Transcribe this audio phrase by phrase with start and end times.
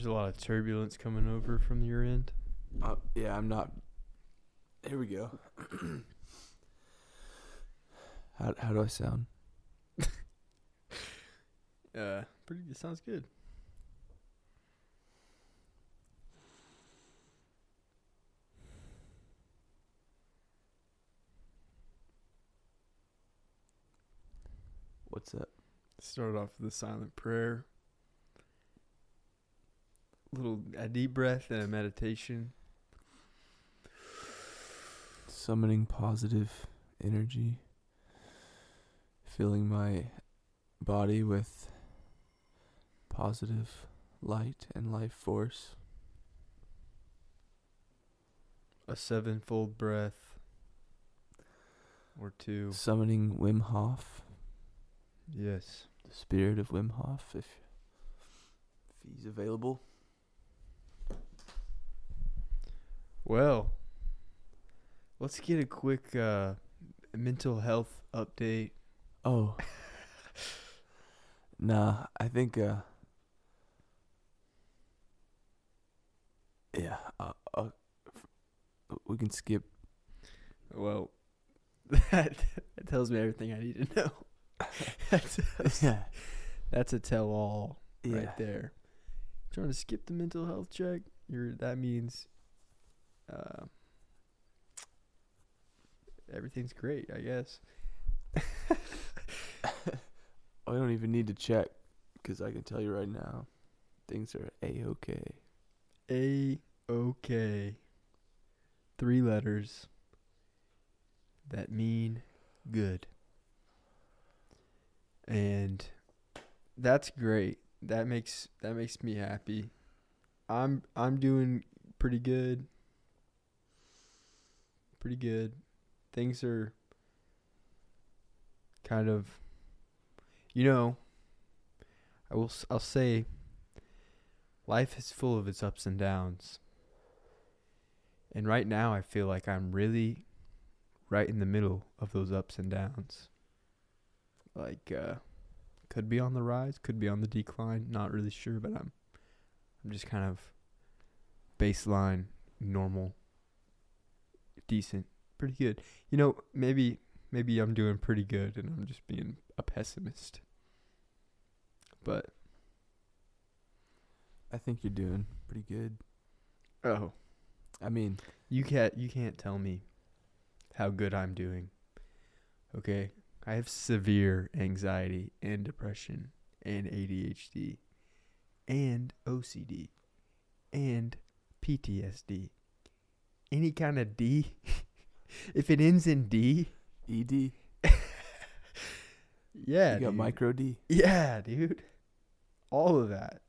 [0.00, 2.32] There's a lot of turbulence coming over from your end.
[2.82, 3.70] Uh, yeah, I'm not.
[4.88, 5.30] Here we go.
[8.38, 9.26] how how do I sound?
[11.94, 12.62] Uh, pretty.
[12.70, 13.24] It sounds good.
[25.10, 25.48] What's that?
[26.00, 27.66] Start off with a silent prayer.
[30.32, 32.52] Little a deep breath and a meditation.
[35.26, 36.66] Summoning positive
[37.02, 37.56] energy.
[39.24, 40.06] Filling my
[40.80, 41.68] body with
[43.08, 43.86] positive
[44.22, 45.74] light and life force.
[48.86, 50.38] A sevenfold breath.
[52.20, 52.72] Or two.
[52.72, 54.22] Summoning Wim Hof,
[55.34, 55.86] Yes.
[56.06, 57.46] the spirit of Wim Hof, if
[59.02, 59.80] if he's available.
[63.30, 63.70] Well,
[65.20, 66.54] let's get a quick uh,
[67.16, 68.72] mental health update.
[69.24, 69.54] Oh.
[71.60, 72.78] nah, I think uh
[76.76, 77.68] Yeah, uh, uh
[79.06, 79.62] we can skip
[80.74, 81.12] Well,
[82.10, 82.34] that,
[82.74, 84.10] that tells me everything I need to know.
[85.12, 85.42] that's, a,
[85.86, 86.02] Yeah.
[86.72, 88.16] that's a tell-all Yeah.
[88.16, 88.72] right there.
[89.52, 91.02] Trying to skip the mental health check.
[91.28, 92.26] You're that means
[93.32, 93.64] uh,
[96.34, 97.60] everything's great, I guess.
[100.66, 101.68] I don't even need to check
[102.22, 103.46] cuz I can tell you right now
[104.06, 105.24] things are a-okay.
[106.10, 106.58] A
[106.88, 107.76] okay.
[108.98, 109.86] Three letters
[111.48, 112.22] that mean
[112.70, 113.06] good.
[115.26, 115.84] And
[116.76, 117.58] that's great.
[117.82, 119.70] That makes that makes me happy.
[120.48, 121.64] I'm I'm doing
[121.98, 122.66] pretty good.
[125.00, 125.54] Pretty good.
[126.12, 126.72] Things are
[128.84, 129.38] kind of
[130.52, 130.96] you know,
[132.30, 133.26] I will I'll say
[134.66, 136.58] life is full of its ups and downs.
[138.32, 140.22] And right now, I feel like I'm really
[141.08, 143.28] right in the middle of those ups and downs.
[144.54, 145.14] Like, uh,
[145.88, 147.86] could be on the rise, could be on the decline.
[147.90, 148.92] Not really sure, but I'm,
[149.84, 150.38] I'm just kind of
[151.58, 152.26] baseline,
[152.60, 153.16] normal,
[154.70, 155.82] decent, pretty good.
[156.10, 156.98] You know, maybe,
[157.32, 160.40] maybe I'm doing pretty good, and I'm just being a pessimist.
[162.04, 162.26] But
[164.52, 165.96] I think you're doing pretty good.
[166.84, 167.12] oh,
[167.82, 169.82] I mean, You can't you can't tell me
[170.74, 171.70] how good I'm doing.
[172.76, 173.10] Okay?
[173.46, 176.28] I have severe anxiety and depression
[176.62, 177.78] and ADHD
[178.68, 179.88] and OCD
[180.72, 181.16] and
[181.62, 182.50] PTSD.
[183.52, 184.52] Any kind of D
[185.54, 186.68] if it ends in D,
[187.10, 187.52] ED,
[189.66, 190.14] yeah, you got dude.
[190.14, 190.76] micro D.
[190.88, 191.82] Yeah, dude.
[192.70, 193.40] All of that.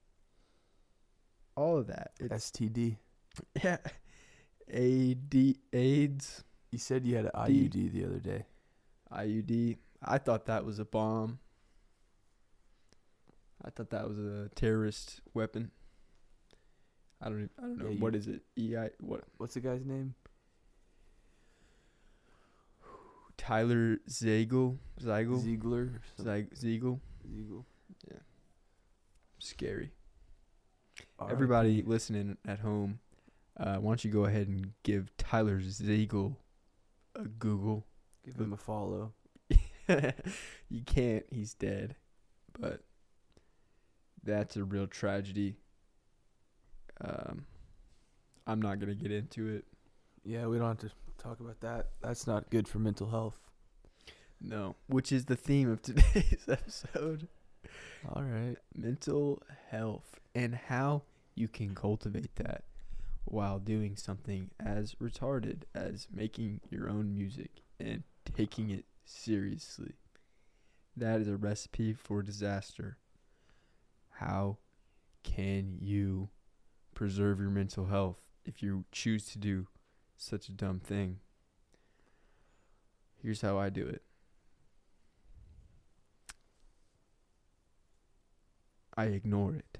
[1.55, 2.11] All of that.
[2.19, 2.97] It's STD.
[3.63, 3.77] yeah.
[4.73, 7.69] AD AIDS You said you had an D.
[7.69, 8.45] IUD the other day.
[9.11, 9.77] IUD.
[10.03, 11.39] I thought that was a bomb.
[13.63, 15.71] I thought that was a terrorist weapon.
[17.21, 17.43] I don't.
[17.43, 18.41] e- I don't know Yeah, you- what is it.
[18.57, 18.89] EI.
[18.99, 19.23] What?
[19.37, 20.15] What's the guy's name?
[23.37, 24.77] Tyler Zagel.
[25.01, 25.39] Zagel.
[25.41, 26.01] Ziegler.
[26.19, 27.01] Zeg- Ziegel.
[27.27, 27.65] Ziegel.
[28.09, 28.17] Yeah.
[29.39, 29.91] Scary.
[31.19, 31.31] R.I.P.
[31.33, 32.99] Everybody listening at home,
[33.57, 36.37] uh, why don't you go ahead and give Tyler Ziegel
[37.15, 37.85] a Google?
[38.23, 39.13] give him a follow.
[40.69, 41.25] you can't.
[41.31, 41.95] He's dead.
[42.59, 42.81] But
[44.23, 45.55] that's a real tragedy.
[47.03, 47.45] Um,
[48.47, 49.65] I'm not gonna get into it.
[50.23, 51.89] Yeah, we don't have to talk about that.
[52.01, 53.37] That's not good for mental health.
[54.39, 57.27] No, which is the theme of today's episode:
[58.13, 58.57] All right.
[58.75, 61.03] mental health and how
[61.35, 62.63] you can cultivate that
[63.25, 68.03] while doing something as retarded as making your own music and
[68.35, 69.93] taking it seriously.
[70.97, 72.97] That is a recipe for disaster.
[74.09, 74.57] How
[75.23, 76.29] can you
[77.01, 79.65] preserve your mental health if you choose to do
[80.17, 81.17] such a dumb thing?
[83.23, 84.03] Here's how I do it.
[88.95, 89.79] I ignore it.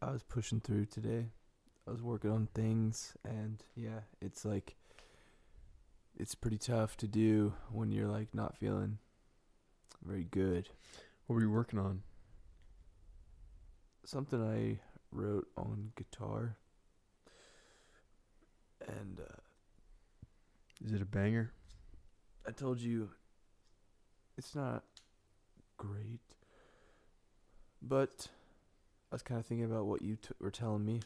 [0.00, 1.26] I was pushing through today.
[1.86, 4.76] I was working on things and yeah, it's like
[6.18, 8.96] it's pretty tough to do when you're like not feeling
[10.02, 10.70] very good.
[11.26, 12.04] What were you working on?
[14.04, 14.78] Something I
[15.10, 16.56] wrote on guitar.
[18.86, 19.40] And uh,
[20.84, 21.52] Is it a banger?
[22.46, 23.10] I told you
[24.36, 24.82] it's not
[25.76, 26.20] great,
[27.80, 28.28] but
[29.10, 31.00] I was kind of thinking about what you t- were telling me,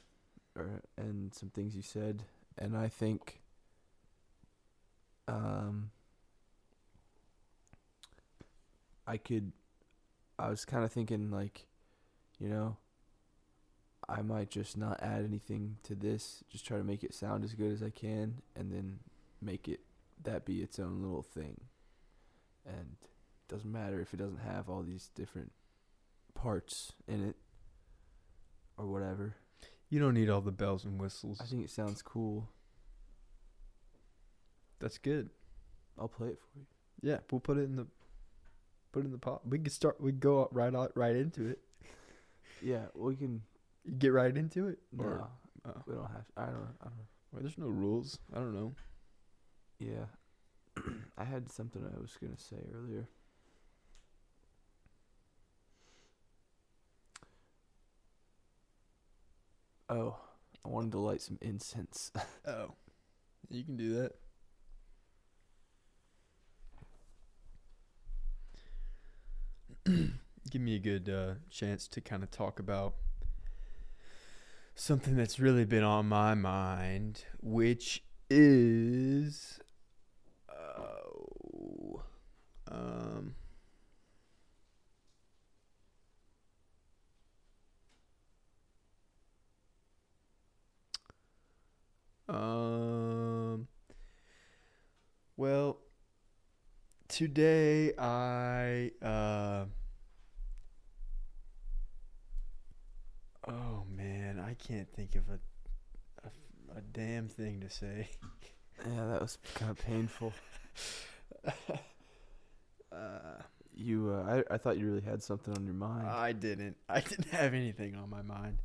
[0.56, 2.22] or and some things you said,
[2.56, 3.40] and I think,
[5.28, 5.90] um,
[9.06, 9.52] I could.
[10.38, 11.66] I was kind of thinking like,
[12.38, 12.76] you know,
[14.08, 17.54] I might just not add anything to this, just try to make it sound as
[17.54, 19.00] good as I can, and then
[19.42, 19.80] make it
[20.22, 21.60] that be its own little thing.
[22.64, 25.52] And it doesn't matter if it doesn't have all these different
[26.34, 27.36] parts in it
[28.76, 29.34] or whatever.
[29.88, 31.40] You don't need all the bells and whistles.
[31.40, 32.48] I think it sounds cool.
[34.78, 35.30] That's good.
[35.98, 36.66] I'll play it for you.
[37.02, 37.86] Yeah, we'll put it in the
[38.92, 39.46] put it in the pot.
[39.46, 40.00] We can start.
[40.00, 41.60] We go right out right into it.
[42.62, 43.42] Yeah, we can.
[43.86, 44.78] You get right into it.
[44.92, 45.28] No, Or,
[45.66, 45.82] oh.
[45.86, 46.24] we don't have.
[46.36, 46.74] I don't.
[46.82, 47.06] I don't.
[47.32, 48.18] Well, there's no rules.
[48.34, 48.74] I don't know.
[49.78, 50.06] Yeah,
[51.18, 53.08] I had something I was gonna say earlier.
[59.88, 60.16] Oh,
[60.64, 62.10] I wanted to light some incense.
[62.46, 62.74] Oh,
[63.48, 64.12] you can do that.
[70.50, 72.94] Give me a good uh, chance to kind of talk about
[74.76, 79.58] something that's really been on my mind, which is,
[80.48, 82.02] oh,
[82.70, 83.34] um,
[92.28, 93.68] Um.
[95.36, 95.78] Well,
[97.08, 99.66] today I uh.
[103.48, 105.38] Oh man, I can't think of a
[106.26, 108.08] a, a damn thing to say.
[108.86, 110.32] yeah, that was kind of painful.
[112.92, 113.42] Uh,
[113.74, 116.08] You, uh, I, I thought you really had something on your mind.
[116.08, 116.76] I didn't.
[116.88, 118.58] I didn't have anything on my mind.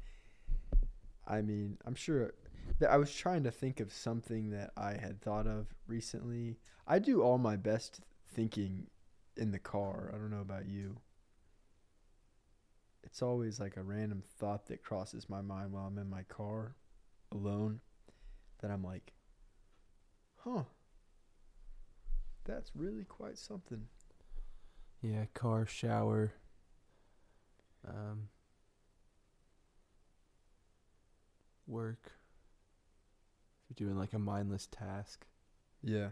[1.27, 2.33] I mean, I'm sure
[2.79, 6.57] that I was trying to think of something that I had thought of recently.
[6.87, 7.99] I do all my best
[8.33, 8.87] thinking
[9.35, 10.11] in the car.
[10.13, 10.95] I don't know about you.
[13.03, 16.75] It's always like a random thought that crosses my mind while I'm in my car
[17.31, 17.79] alone
[18.61, 19.13] that I'm like,
[20.37, 20.63] huh,
[22.45, 23.87] that's really quite something.
[25.01, 26.33] yeah, car, shower.
[27.87, 28.29] Um,
[31.67, 32.11] work.
[33.69, 35.25] If you're doing like a mindless task,
[35.83, 36.09] Yeah.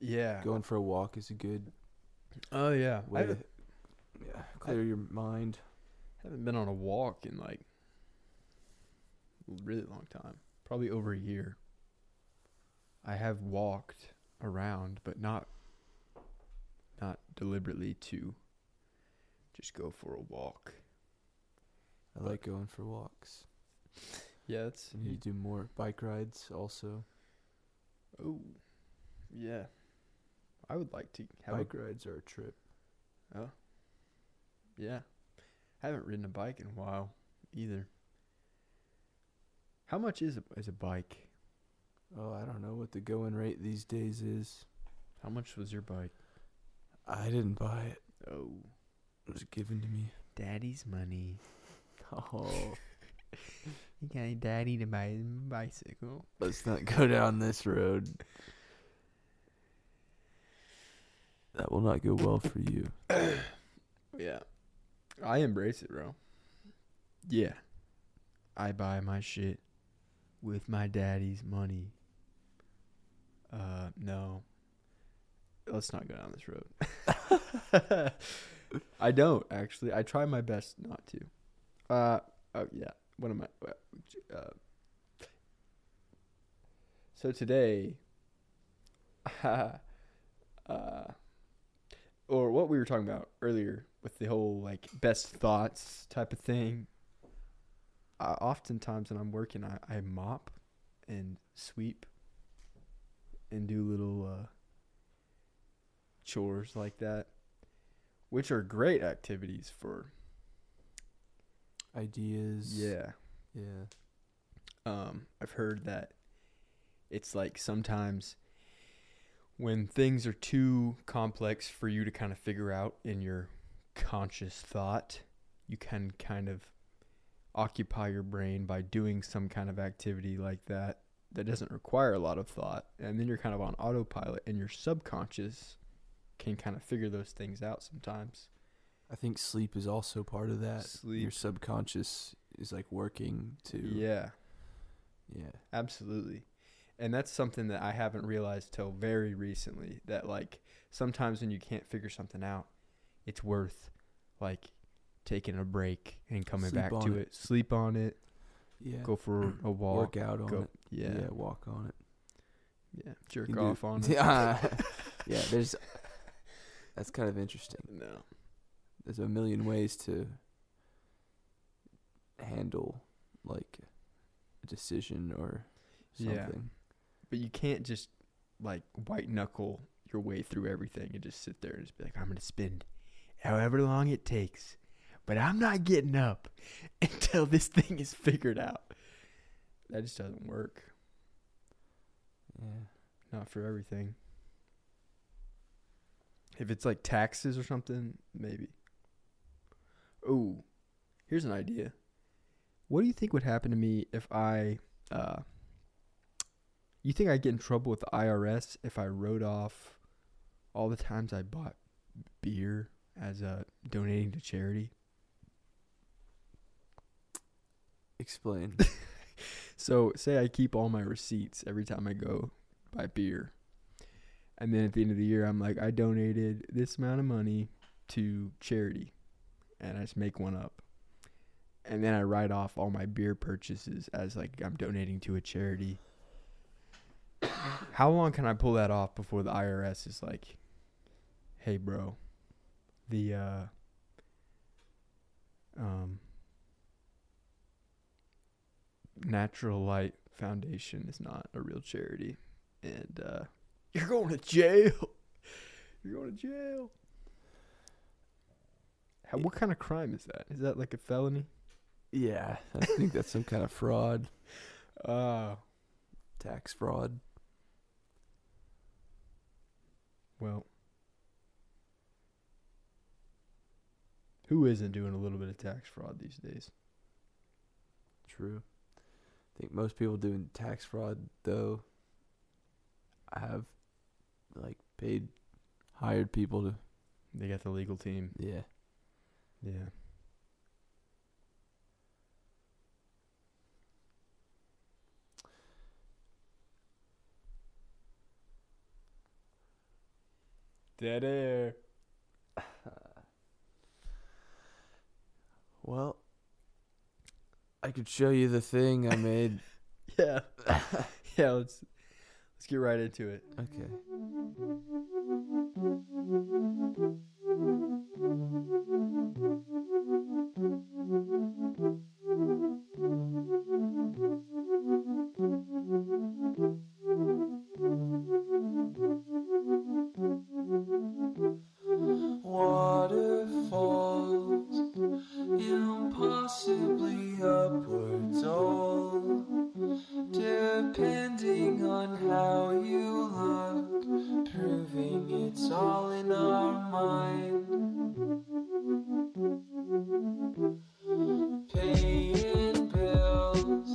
[0.00, 0.42] Yeah.
[0.42, 1.72] going for a walk is a good
[2.52, 3.02] Oh yeah.
[3.08, 3.46] I way to haven't,
[4.34, 5.58] yeah, clear your mind.
[6.22, 7.60] haven't been on a walk in like
[9.48, 10.36] a really long time.
[10.64, 11.56] Probably over a year.
[13.04, 14.12] I have walked
[14.42, 15.46] around, but not
[17.00, 18.34] not deliberately to
[19.54, 20.74] just go for a walk.
[22.18, 23.44] I like going for walks.
[24.46, 27.04] Yeah, that's And you do more bike rides also.
[28.24, 28.40] oh
[29.34, 29.64] yeah.
[30.68, 32.54] I would like to have Bike rides are a trip.
[33.34, 33.50] oh
[34.80, 35.00] yeah.
[35.82, 37.12] I haven't ridden a bike in a while
[37.54, 37.86] either.
[39.86, 41.16] How much is a is a bike?
[42.18, 44.64] Oh, I don't know what the going rate these days is.
[45.22, 46.12] How much was your bike?
[47.06, 48.02] I didn't buy it.
[48.30, 48.50] Oh,
[49.26, 50.10] It was given to me.
[50.34, 51.36] daddy's money.
[52.12, 52.74] Oh,
[54.02, 56.24] You got a daddy to buy a bicycle.
[56.40, 58.08] let's not go down this road.
[61.54, 62.90] That will not go well for you.
[64.18, 64.40] Yeah.
[65.24, 66.14] I embrace it, bro.
[67.28, 67.52] Yeah.
[68.56, 69.60] I buy my shit
[70.42, 71.92] with my daddy's money.
[73.52, 74.42] Uh, no.
[75.66, 78.12] Let's not go down this road.
[79.00, 79.92] I don't, actually.
[79.92, 81.94] I try my best not to.
[81.94, 82.20] Uh,
[82.54, 82.90] oh, yeah.
[83.18, 83.70] What am I?
[84.34, 84.40] Uh,
[87.14, 87.98] so today,
[89.44, 89.68] uh,
[92.28, 96.38] or what we were talking about earlier with the whole like best thoughts type of
[96.38, 96.86] thing.
[98.18, 100.50] Uh, oftentimes when I'm working, I, I mop
[101.08, 102.06] and sweep
[103.50, 104.46] and do little uh,
[106.24, 107.26] chores like that,
[108.28, 110.12] which are great activities for
[111.96, 112.78] Ideas.
[112.78, 113.12] yeah.
[113.54, 113.86] Yeah.
[114.86, 116.12] Um, I've heard that
[117.10, 118.36] it's like sometimes
[119.56, 123.48] when things are too complex for you to kind of figure out in your
[123.94, 125.20] conscious thought,
[125.66, 126.62] you can kind of
[127.54, 131.00] occupy your brain by doing some kind of activity like that
[131.32, 134.56] that doesn't require a lot of thought and then you're kind of on autopilot and
[134.56, 135.76] your subconscious
[136.38, 138.46] can kind of figure those things out sometimes
[139.10, 140.84] I think sleep is also part of that.
[140.84, 141.22] Sleep.
[141.22, 144.28] Your subconscious is like working to yeah
[145.34, 145.50] yeah.
[145.72, 146.42] Absolutely.
[146.98, 151.58] And that's something that I haven't realized till very recently that like sometimes when you
[151.58, 152.66] can't figure something out,
[153.30, 153.90] it's worth
[154.40, 154.70] like
[155.24, 157.20] taking a break and coming Sleep back on to it.
[157.28, 157.34] it.
[157.34, 158.18] Sleep on it,
[158.80, 158.98] Yeah.
[159.02, 160.70] go for a walk, Work out on go it.
[160.90, 161.28] yeah, Yeah.
[161.30, 161.94] walk on it.
[163.06, 164.08] yeah, jerk You can do- off on it.
[164.10, 164.58] Yeah.
[165.26, 165.74] yeah, there's
[166.96, 167.80] that's kind of interesting.
[167.88, 168.24] no.
[169.04, 170.26] There's a million ways to
[172.38, 173.02] handle
[173.44, 173.78] like
[174.62, 175.64] a decision or
[176.14, 176.34] something.
[176.34, 176.48] Yeah.
[177.30, 178.08] But you can't just
[178.60, 179.80] like white knuckle
[180.12, 182.84] your way through everything and just sit there and just be like, I'm gonna spend
[183.40, 184.76] however long it takes,
[185.26, 186.48] but I'm not getting up
[187.02, 188.82] until this thing is figured out.
[189.90, 190.82] That just doesn't work.
[192.60, 192.86] Yeah.
[193.32, 194.14] Not for everything.
[196.58, 198.68] If it's like taxes or something, maybe.
[200.28, 200.64] Oh,
[201.26, 201.92] here's an idea.
[202.88, 204.78] What do you think would happen to me if I,
[205.10, 205.40] uh,
[207.02, 209.94] you think I'd get in trouble with the IRS if I wrote off
[210.74, 211.76] all the times I bought
[212.42, 214.90] beer as a donating to charity?
[218.18, 218.76] Explain.
[219.80, 222.50] So say I keep all my receipts every time I go
[222.94, 223.52] buy beer.
[224.58, 227.24] And then at the end of the year I'm like, I donated this amount of
[227.24, 227.70] money
[228.08, 229.14] to charity
[229.80, 230.82] and I just make one up.
[231.86, 235.40] And then I write off all my beer purchases as like I'm donating to a
[235.40, 235.98] charity.
[237.92, 240.58] How long can I pull that off before the IRS is like,
[241.56, 242.16] "Hey bro,
[243.10, 243.62] the uh
[245.78, 246.18] um
[249.24, 252.36] Natural Light Foundation is not a real charity,
[252.82, 253.44] and uh,
[253.92, 255.10] you're going to jail.
[256.02, 256.90] You're going to jail.
[259.26, 260.46] How, what kind of crime is that?
[260.50, 261.46] Is that like a felony?
[262.12, 264.28] yeah, I think that's some kind of fraud,
[265.04, 265.56] Uh,
[266.38, 267.20] tax fraud.
[270.40, 270.64] well,
[274.50, 276.72] who isn't doing a little bit of tax fraud these days?
[278.28, 278.60] True.
[278.98, 281.82] I think most people doing tax fraud though
[283.32, 283.64] have
[284.56, 285.28] like paid
[285.94, 286.74] hired people to
[287.32, 288.30] They got the legal team.
[288.38, 288.62] yeah.
[289.62, 289.90] Yeah.
[300.98, 301.76] Dead air.
[305.90, 306.14] Well,
[307.82, 309.58] I could show you the thing I made.
[310.18, 310.40] Yeah.
[311.36, 311.80] yeah, let's
[312.56, 313.42] let's get right into it.
[313.58, 313.88] okay.
[332.42, 333.70] Waterfalls,
[335.58, 339.20] impossibly upwards all,
[340.30, 344.04] depending on how you look,
[344.52, 347.66] proving it's all in our mind.
[351.72, 353.90] Paying bills,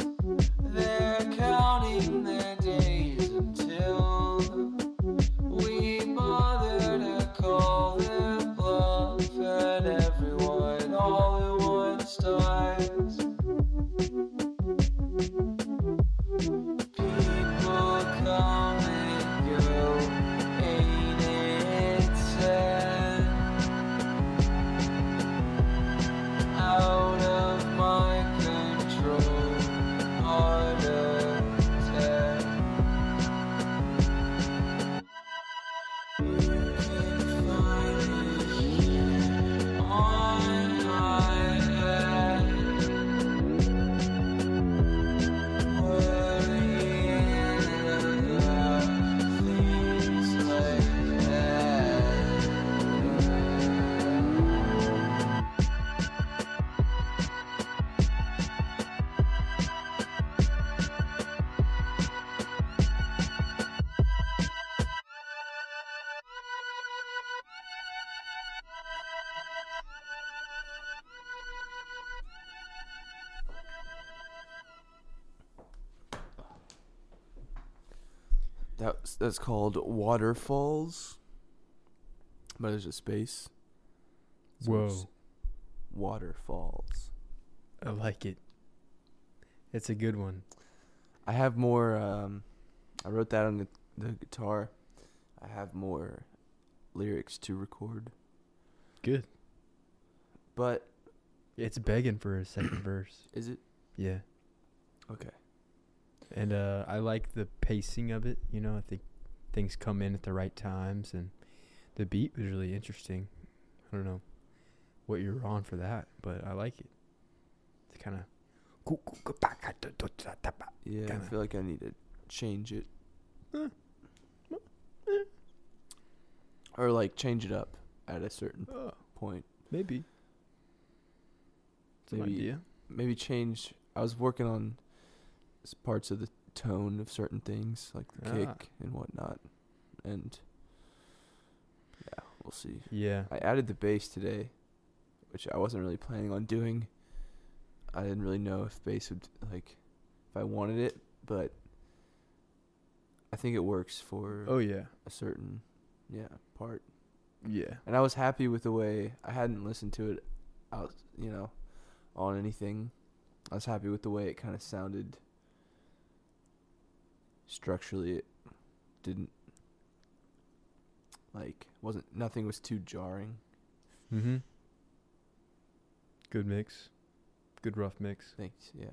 [79.19, 81.17] That's that's called Waterfalls.
[82.59, 83.49] But there's a space.
[84.61, 85.09] So Whoa.
[85.93, 87.11] Waterfalls.
[87.85, 88.37] I like it.
[89.73, 90.43] It's a good one.
[91.27, 91.97] I have more.
[91.97, 92.43] Um,
[93.03, 93.67] I wrote that on the,
[93.97, 94.69] the guitar.
[95.43, 96.23] I have more
[96.93, 98.09] lyrics to record,
[99.03, 99.27] Good.
[100.55, 100.87] but
[101.57, 103.27] It's begging for a second verse.
[103.33, 103.59] is it
[103.97, 104.19] Yeah.
[105.11, 105.29] okay?
[106.31, 108.37] And uh, I like the pacing of it.
[108.51, 109.01] You know, I think
[109.53, 111.29] things come in at the right times, and
[111.95, 113.27] the beat was really interesting.
[113.91, 114.21] I don't know
[115.05, 116.87] what you're on for that, but I like it.
[117.93, 118.23] It's kind of.
[120.83, 121.25] Yeah, I Kinda.
[121.25, 121.93] feel like I need to
[122.27, 122.85] change it,
[123.53, 123.67] Eh.
[126.77, 127.77] or like change it up
[128.07, 129.45] at a certain Oh, point.
[129.71, 130.03] maybe.
[132.03, 132.61] It's an Maybe- idea.
[132.89, 133.73] Maybe change.
[133.95, 134.84] I was working on s-
[135.73, 138.33] parts of the tone of certain things, like the Ah.
[138.53, 139.39] kick and whatnot,
[140.03, 140.39] and
[142.05, 142.81] yeah, we'll see.
[142.91, 143.25] Yeah.
[143.31, 144.49] I added the bass today,
[145.31, 146.87] which I wasn't really planning on doing.
[147.93, 149.77] I didn't really know if bass would like
[150.29, 151.51] if I wanted it, but
[153.31, 154.85] I think it works for Oh yeah.
[155.05, 155.61] a certain
[156.09, 156.81] yeah part.
[157.47, 157.75] Yeah.
[157.85, 160.23] And I was happy with the way I hadn't listened to it
[160.73, 161.51] out, you know,
[162.15, 162.91] on anything.
[163.51, 165.17] I was happy with the way it kind of sounded.
[167.47, 168.25] Structurally, it
[169.03, 169.29] didn't
[171.33, 173.37] like wasn't nothing was too jarring.
[174.13, 174.37] Mm-hmm.
[176.29, 176.89] Good mix.
[177.61, 178.33] Good rough mix.
[178.37, 178.71] Thanks.
[178.73, 178.91] Yeah.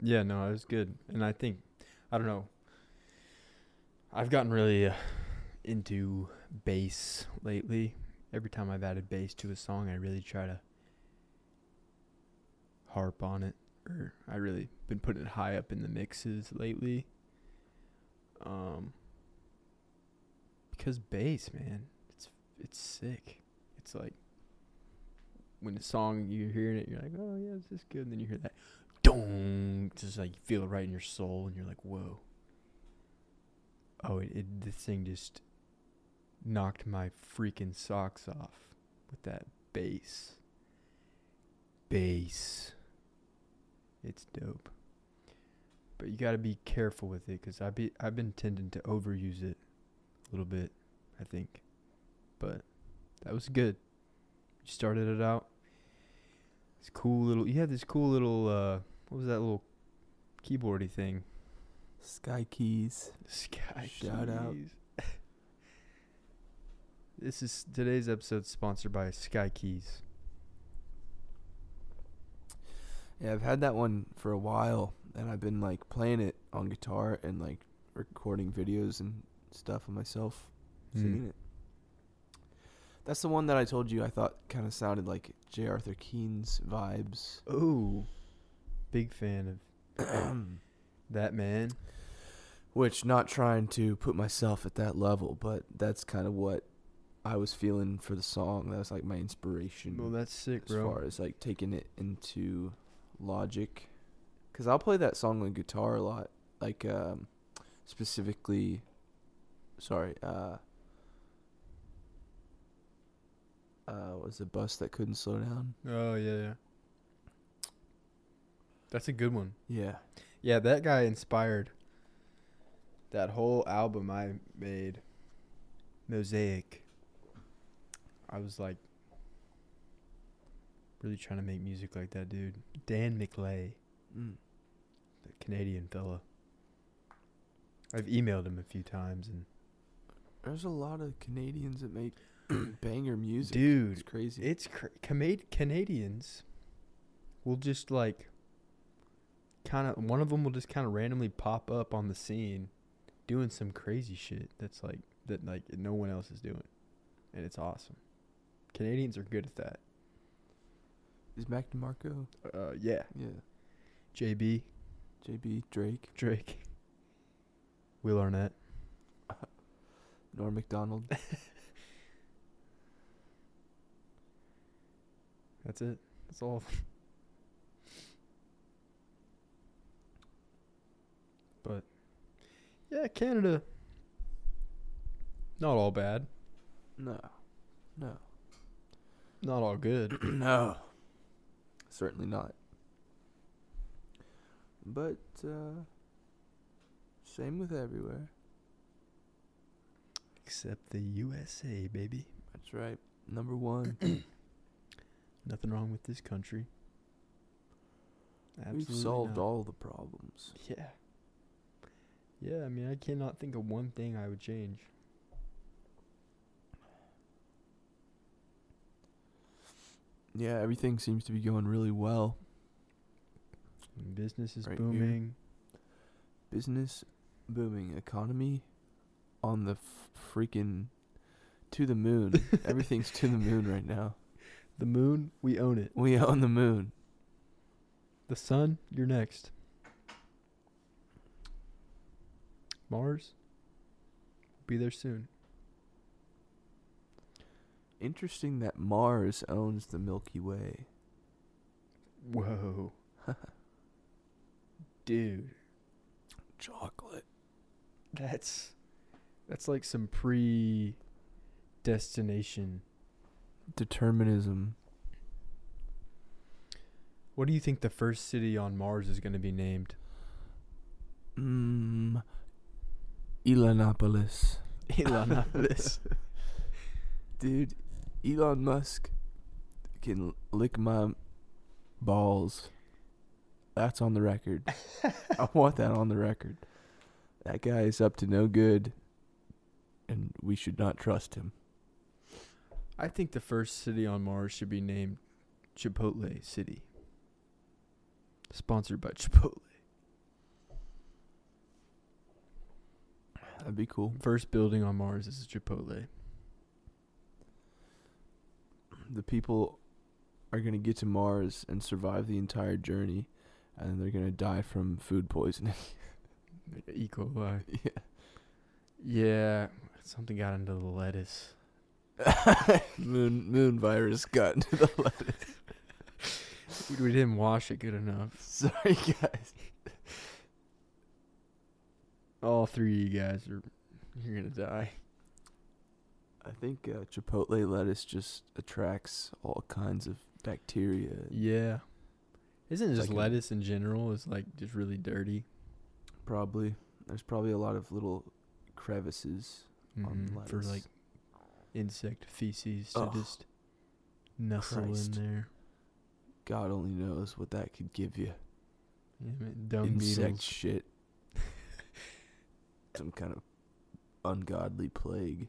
[0.00, 1.58] Yeah, no, it was good, and I think
[2.12, 2.46] I don't know.
[4.12, 4.94] I've gotten really uh,
[5.64, 6.28] into
[6.64, 7.94] bass lately.
[8.32, 10.60] Every time I've added bass to a song, I really try to
[12.88, 13.54] harp on it,
[13.88, 17.06] or I really been putting it high up in the mixes lately.
[18.44, 18.92] Um,
[20.70, 22.28] because bass, man, it's
[22.60, 23.40] it's sick.
[23.78, 24.14] It's like
[25.60, 28.20] when the song you're hearing it, you're like, oh yeah, this is good, and then
[28.20, 28.52] you hear that
[29.02, 32.20] dong, just like you feel it right in your soul, and you're like, whoa.
[34.04, 35.40] Oh, it, it this thing just
[36.44, 38.60] knocked my freaking socks off
[39.10, 40.32] with that bass.
[41.88, 42.72] Bass.
[44.08, 44.70] It's dope.
[45.98, 48.80] But you got to be careful with it cuz I be I've been tending to
[48.80, 49.58] overuse it
[50.26, 50.72] a little bit,
[51.20, 51.62] I think.
[52.38, 52.62] But
[53.22, 53.76] that was good.
[54.64, 55.48] You started it out.
[56.80, 59.62] This cool little you had this cool little uh what was that little
[60.42, 61.24] keyboardy thing?
[62.00, 63.12] Sky Keys.
[63.26, 64.54] Sky Shout out.
[67.20, 70.02] This is today's episode sponsored by Sky Keys.
[73.20, 76.66] Yeah, I've had that one for a while, and I've been like playing it on
[76.68, 77.60] guitar and like
[77.94, 80.44] recording videos and stuff of myself
[80.94, 81.00] Hmm.
[81.00, 81.34] singing it.
[83.04, 85.66] That's the one that I told you I thought kind of sounded like J.
[85.66, 87.40] Arthur Keenes vibes.
[87.50, 88.04] Oh,
[88.92, 89.58] big fan
[89.98, 90.46] of
[91.10, 91.70] that man.
[92.74, 96.64] Which, not trying to put myself at that level, but that's kind of what
[97.24, 98.70] I was feeling for the song.
[98.70, 99.96] That was like my inspiration.
[99.98, 100.92] Well, that's sick, as bro.
[100.92, 102.72] far as like taking it into
[103.20, 103.88] logic
[104.52, 107.26] because i'll play that song on guitar a lot like um
[107.86, 108.82] specifically
[109.78, 110.56] sorry uh
[113.88, 116.52] uh was a bus that couldn't slow down Oh yeah, yeah.
[118.90, 119.54] That's a good one.
[119.68, 119.96] yeah
[120.42, 121.70] Yeah, that guy inspired
[123.10, 125.00] that whole album I made,
[126.08, 126.82] Mosaic.
[128.30, 128.76] I was like
[131.02, 132.56] really trying to make music like that dude.
[132.86, 133.72] Dan McLay,
[134.16, 134.32] mm.
[135.24, 136.20] the Canadian fella.
[137.94, 139.46] I've emailed him a few times and
[140.42, 142.12] there's a lot of canadians that make
[142.80, 144.68] banger music dude, it's crazy It's
[145.02, 146.42] Cama- Canadians
[147.44, 148.28] will just like
[149.64, 152.68] kind of one of them will just kind of randomly pop up on the scene
[153.26, 156.64] doing some crazy shit that's like that like no one else is doing.
[157.34, 157.96] And it's awesome.
[158.74, 159.80] Canadians are good at that.
[161.38, 162.26] Is mac demarco?
[162.52, 163.02] Uh yeah.
[163.14, 163.28] yeah.
[164.16, 164.62] JB,
[165.26, 166.08] jb drake.
[166.16, 166.58] Drake,
[168.02, 168.50] Will Arnett.
[170.36, 171.04] norm macdonald
[175.64, 175.98] That's it.
[176.28, 176.62] That's all.
[181.62, 181.84] but
[182.90, 183.62] yeah, Canada.
[185.60, 186.26] Not all bad,
[186.96, 187.20] no.
[187.98, 188.16] No.
[189.42, 190.18] Not all good.
[190.24, 190.76] no
[191.98, 192.54] certainly not
[194.86, 195.82] but uh
[197.38, 198.30] Same with everywhere.
[200.44, 202.24] Except the USA, baby.
[202.52, 202.98] That's right.
[203.30, 203.96] Number one.
[205.46, 206.66] Nothing wrong with this country.
[208.72, 209.42] We've solved not.
[209.42, 210.52] all the problems.
[210.68, 210.86] Yeah.
[212.40, 214.80] Yeah, I mean, I cannot think of one thing I would change.
[220.38, 222.36] Yeah, everything seems to be going really well.
[224.14, 224.86] Business is Right here.
[224.86, 225.34] booming.
[226.52, 227.04] Business
[227.48, 228.62] booming, economy
[229.42, 230.86] on the f- freaking
[231.72, 232.34] to the moon.
[232.64, 234.14] Everything's to the moon right now.
[234.78, 235.90] The moon, we own it.
[235.96, 236.92] We own the moon.
[238.28, 239.50] The sun, you're next.
[242.88, 243.32] Mars,
[244.68, 245.26] be there soon.
[248.00, 250.86] Interesting that Mars owns the Milky Way.
[252.32, 252.92] Whoa.
[255.04, 255.50] Dude,
[256.58, 257.24] Chocolate.
[258.12, 258.72] that's
[259.48, 260.94] that's like some pre
[261.82, 262.82] destination.
[263.76, 264.76] Determinism.
[267.34, 269.94] What do you think the first city on Mars is going to be named?
[271.38, 272.22] Mmm.
[273.46, 274.56] Elonopolis.
[274.90, 275.98] Elonopolis.
[277.38, 277.74] Dude,
[278.26, 279.10] Elon Musk
[280.02, 281.08] can lick my
[282.00, 282.68] balls.
[283.74, 284.64] That's on the record.
[285.38, 286.56] I want that on the record.
[287.44, 288.92] That guy is up to no good,
[290.08, 291.52] and we should not trust him.
[292.98, 295.18] I think the first city on Mars should be named
[295.76, 296.82] Chipotle City.
[298.50, 299.60] Sponsored by Chipotle.
[303.60, 304.14] That'd be cool.
[304.20, 306.06] First building on Mars is Chipotle.
[309.12, 309.78] The people
[310.52, 313.26] are going to get to Mars and survive the entire journey,
[313.76, 315.74] and then they're going to die from food poisoning.
[316.94, 317.08] E.
[317.08, 317.62] coli.
[317.82, 317.90] yeah.
[319.02, 319.66] Yeah,
[320.02, 321.54] something got into the lettuce.
[322.98, 325.54] moon moon virus got into the lettuce.
[326.90, 328.38] We- We didn't wash it good enough.
[328.40, 329.54] Sorry, guys.
[332.42, 333.62] All three of you guys are
[334.22, 334.90] you're gonna die.
[336.48, 341.10] I think uh, chipotle lettuce just attracts all kinds of bacteria.
[341.30, 341.78] Yeah.
[342.70, 345.44] Isn't it just like lettuce in general is like just really dirty?
[346.26, 346.74] Probably.
[347.06, 348.24] There's probably a lot of little
[348.76, 349.64] crevices
[350.04, 350.68] on Mhm, For lettuce.
[350.70, 350.84] like
[351.74, 353.12] insect feces to Ugh.
[353.14, 353.44] just
[354.38, 355.16] nestle Christ.
[355.16, 355.48] in there.
[356.44, 358.32] God only knows what that could give you.
[359.20, 360.42] Yeah, man, dung Insect beetles.
[360.44, 360.84] shit.
[362.96, 363.42] Some kind of
[364.24, 365.48] ungodly plague.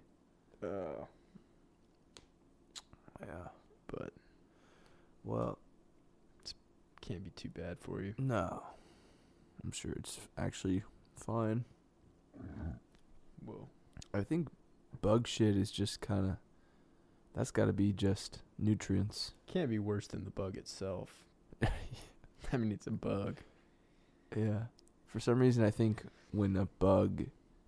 [0.64, 1.06] Uh,
[3.22, 3.48] Yeah.
[3.88, 4.14] but
[5.24, 5.58] Well,
[6.44, 6.54] it
[7.02, 8.14] can't be too bad for you.
[8.18, 8.64] no.
[9.64, 10.84] I'm sure it's actually
[11.16, 11.66] fine.
[13.46, 13.68] Whoa.
[14.14, 14.48] I think
[15.02, 16.38] bug shit is just kind of.
[17.36, 19.34] That's got to be just nutrients.
[19.48, 21.26] Can't be worse than the bug itself.
[22.54, 23.40] I mean, it's a bug.
[24.36, 24.64] Yeah.
[25.08, 27.26] For some reason, I think when a bug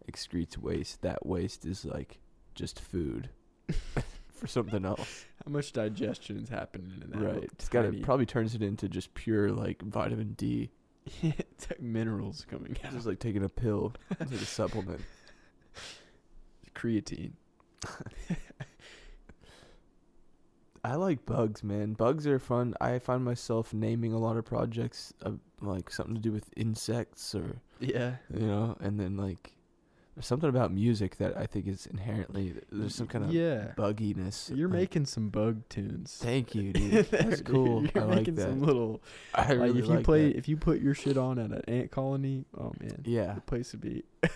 [0.10, 2.20] excretes waste, that waste is like
[2.56, 3.30] just food
[4.34, 5.26] for something else.
[5.46, 7.34] How much digestion is happening in that?
[7.34, 7.44] right.
[7.44, 10.70] It's got tiny- it probably turns it into just pure like vitamin D.
[11.24, 12.92] it's like minerals coming It's out.
[12.94, 13.94] just like taking a pill.
[14.20, 15.02] It's like a supplement.
[16.76, 17.32] creatine.
[20.84, 21.94] I like bugs, man.
[21.94, 22.74] Bugs are fun.
[22.82, 27.36] I find myself naming a lot of projects of like something to do with insects
[27.36, 28.16] or Yeah.
[28.34, 29.54] you know, and then like
[30.16, 33.72] there's something about music that I think is inherently there's some kind of yeah.
[33.78, 34.56] bugginess.
[34.56, 36.18] You're like- making some bug tunes.
[36.22, 37.06] Thank you, dude.
[37.12, 37.84] That's cool.
[37.84, 38.50] You're I like making that.
[38.50, 39.02] some little.
[39.34, 40.38] I really like if you like play, that.
[40.38, 43.72] if you put your shit on at an ant colony, oh man, yeah, the place
[43.72, 44.04] would be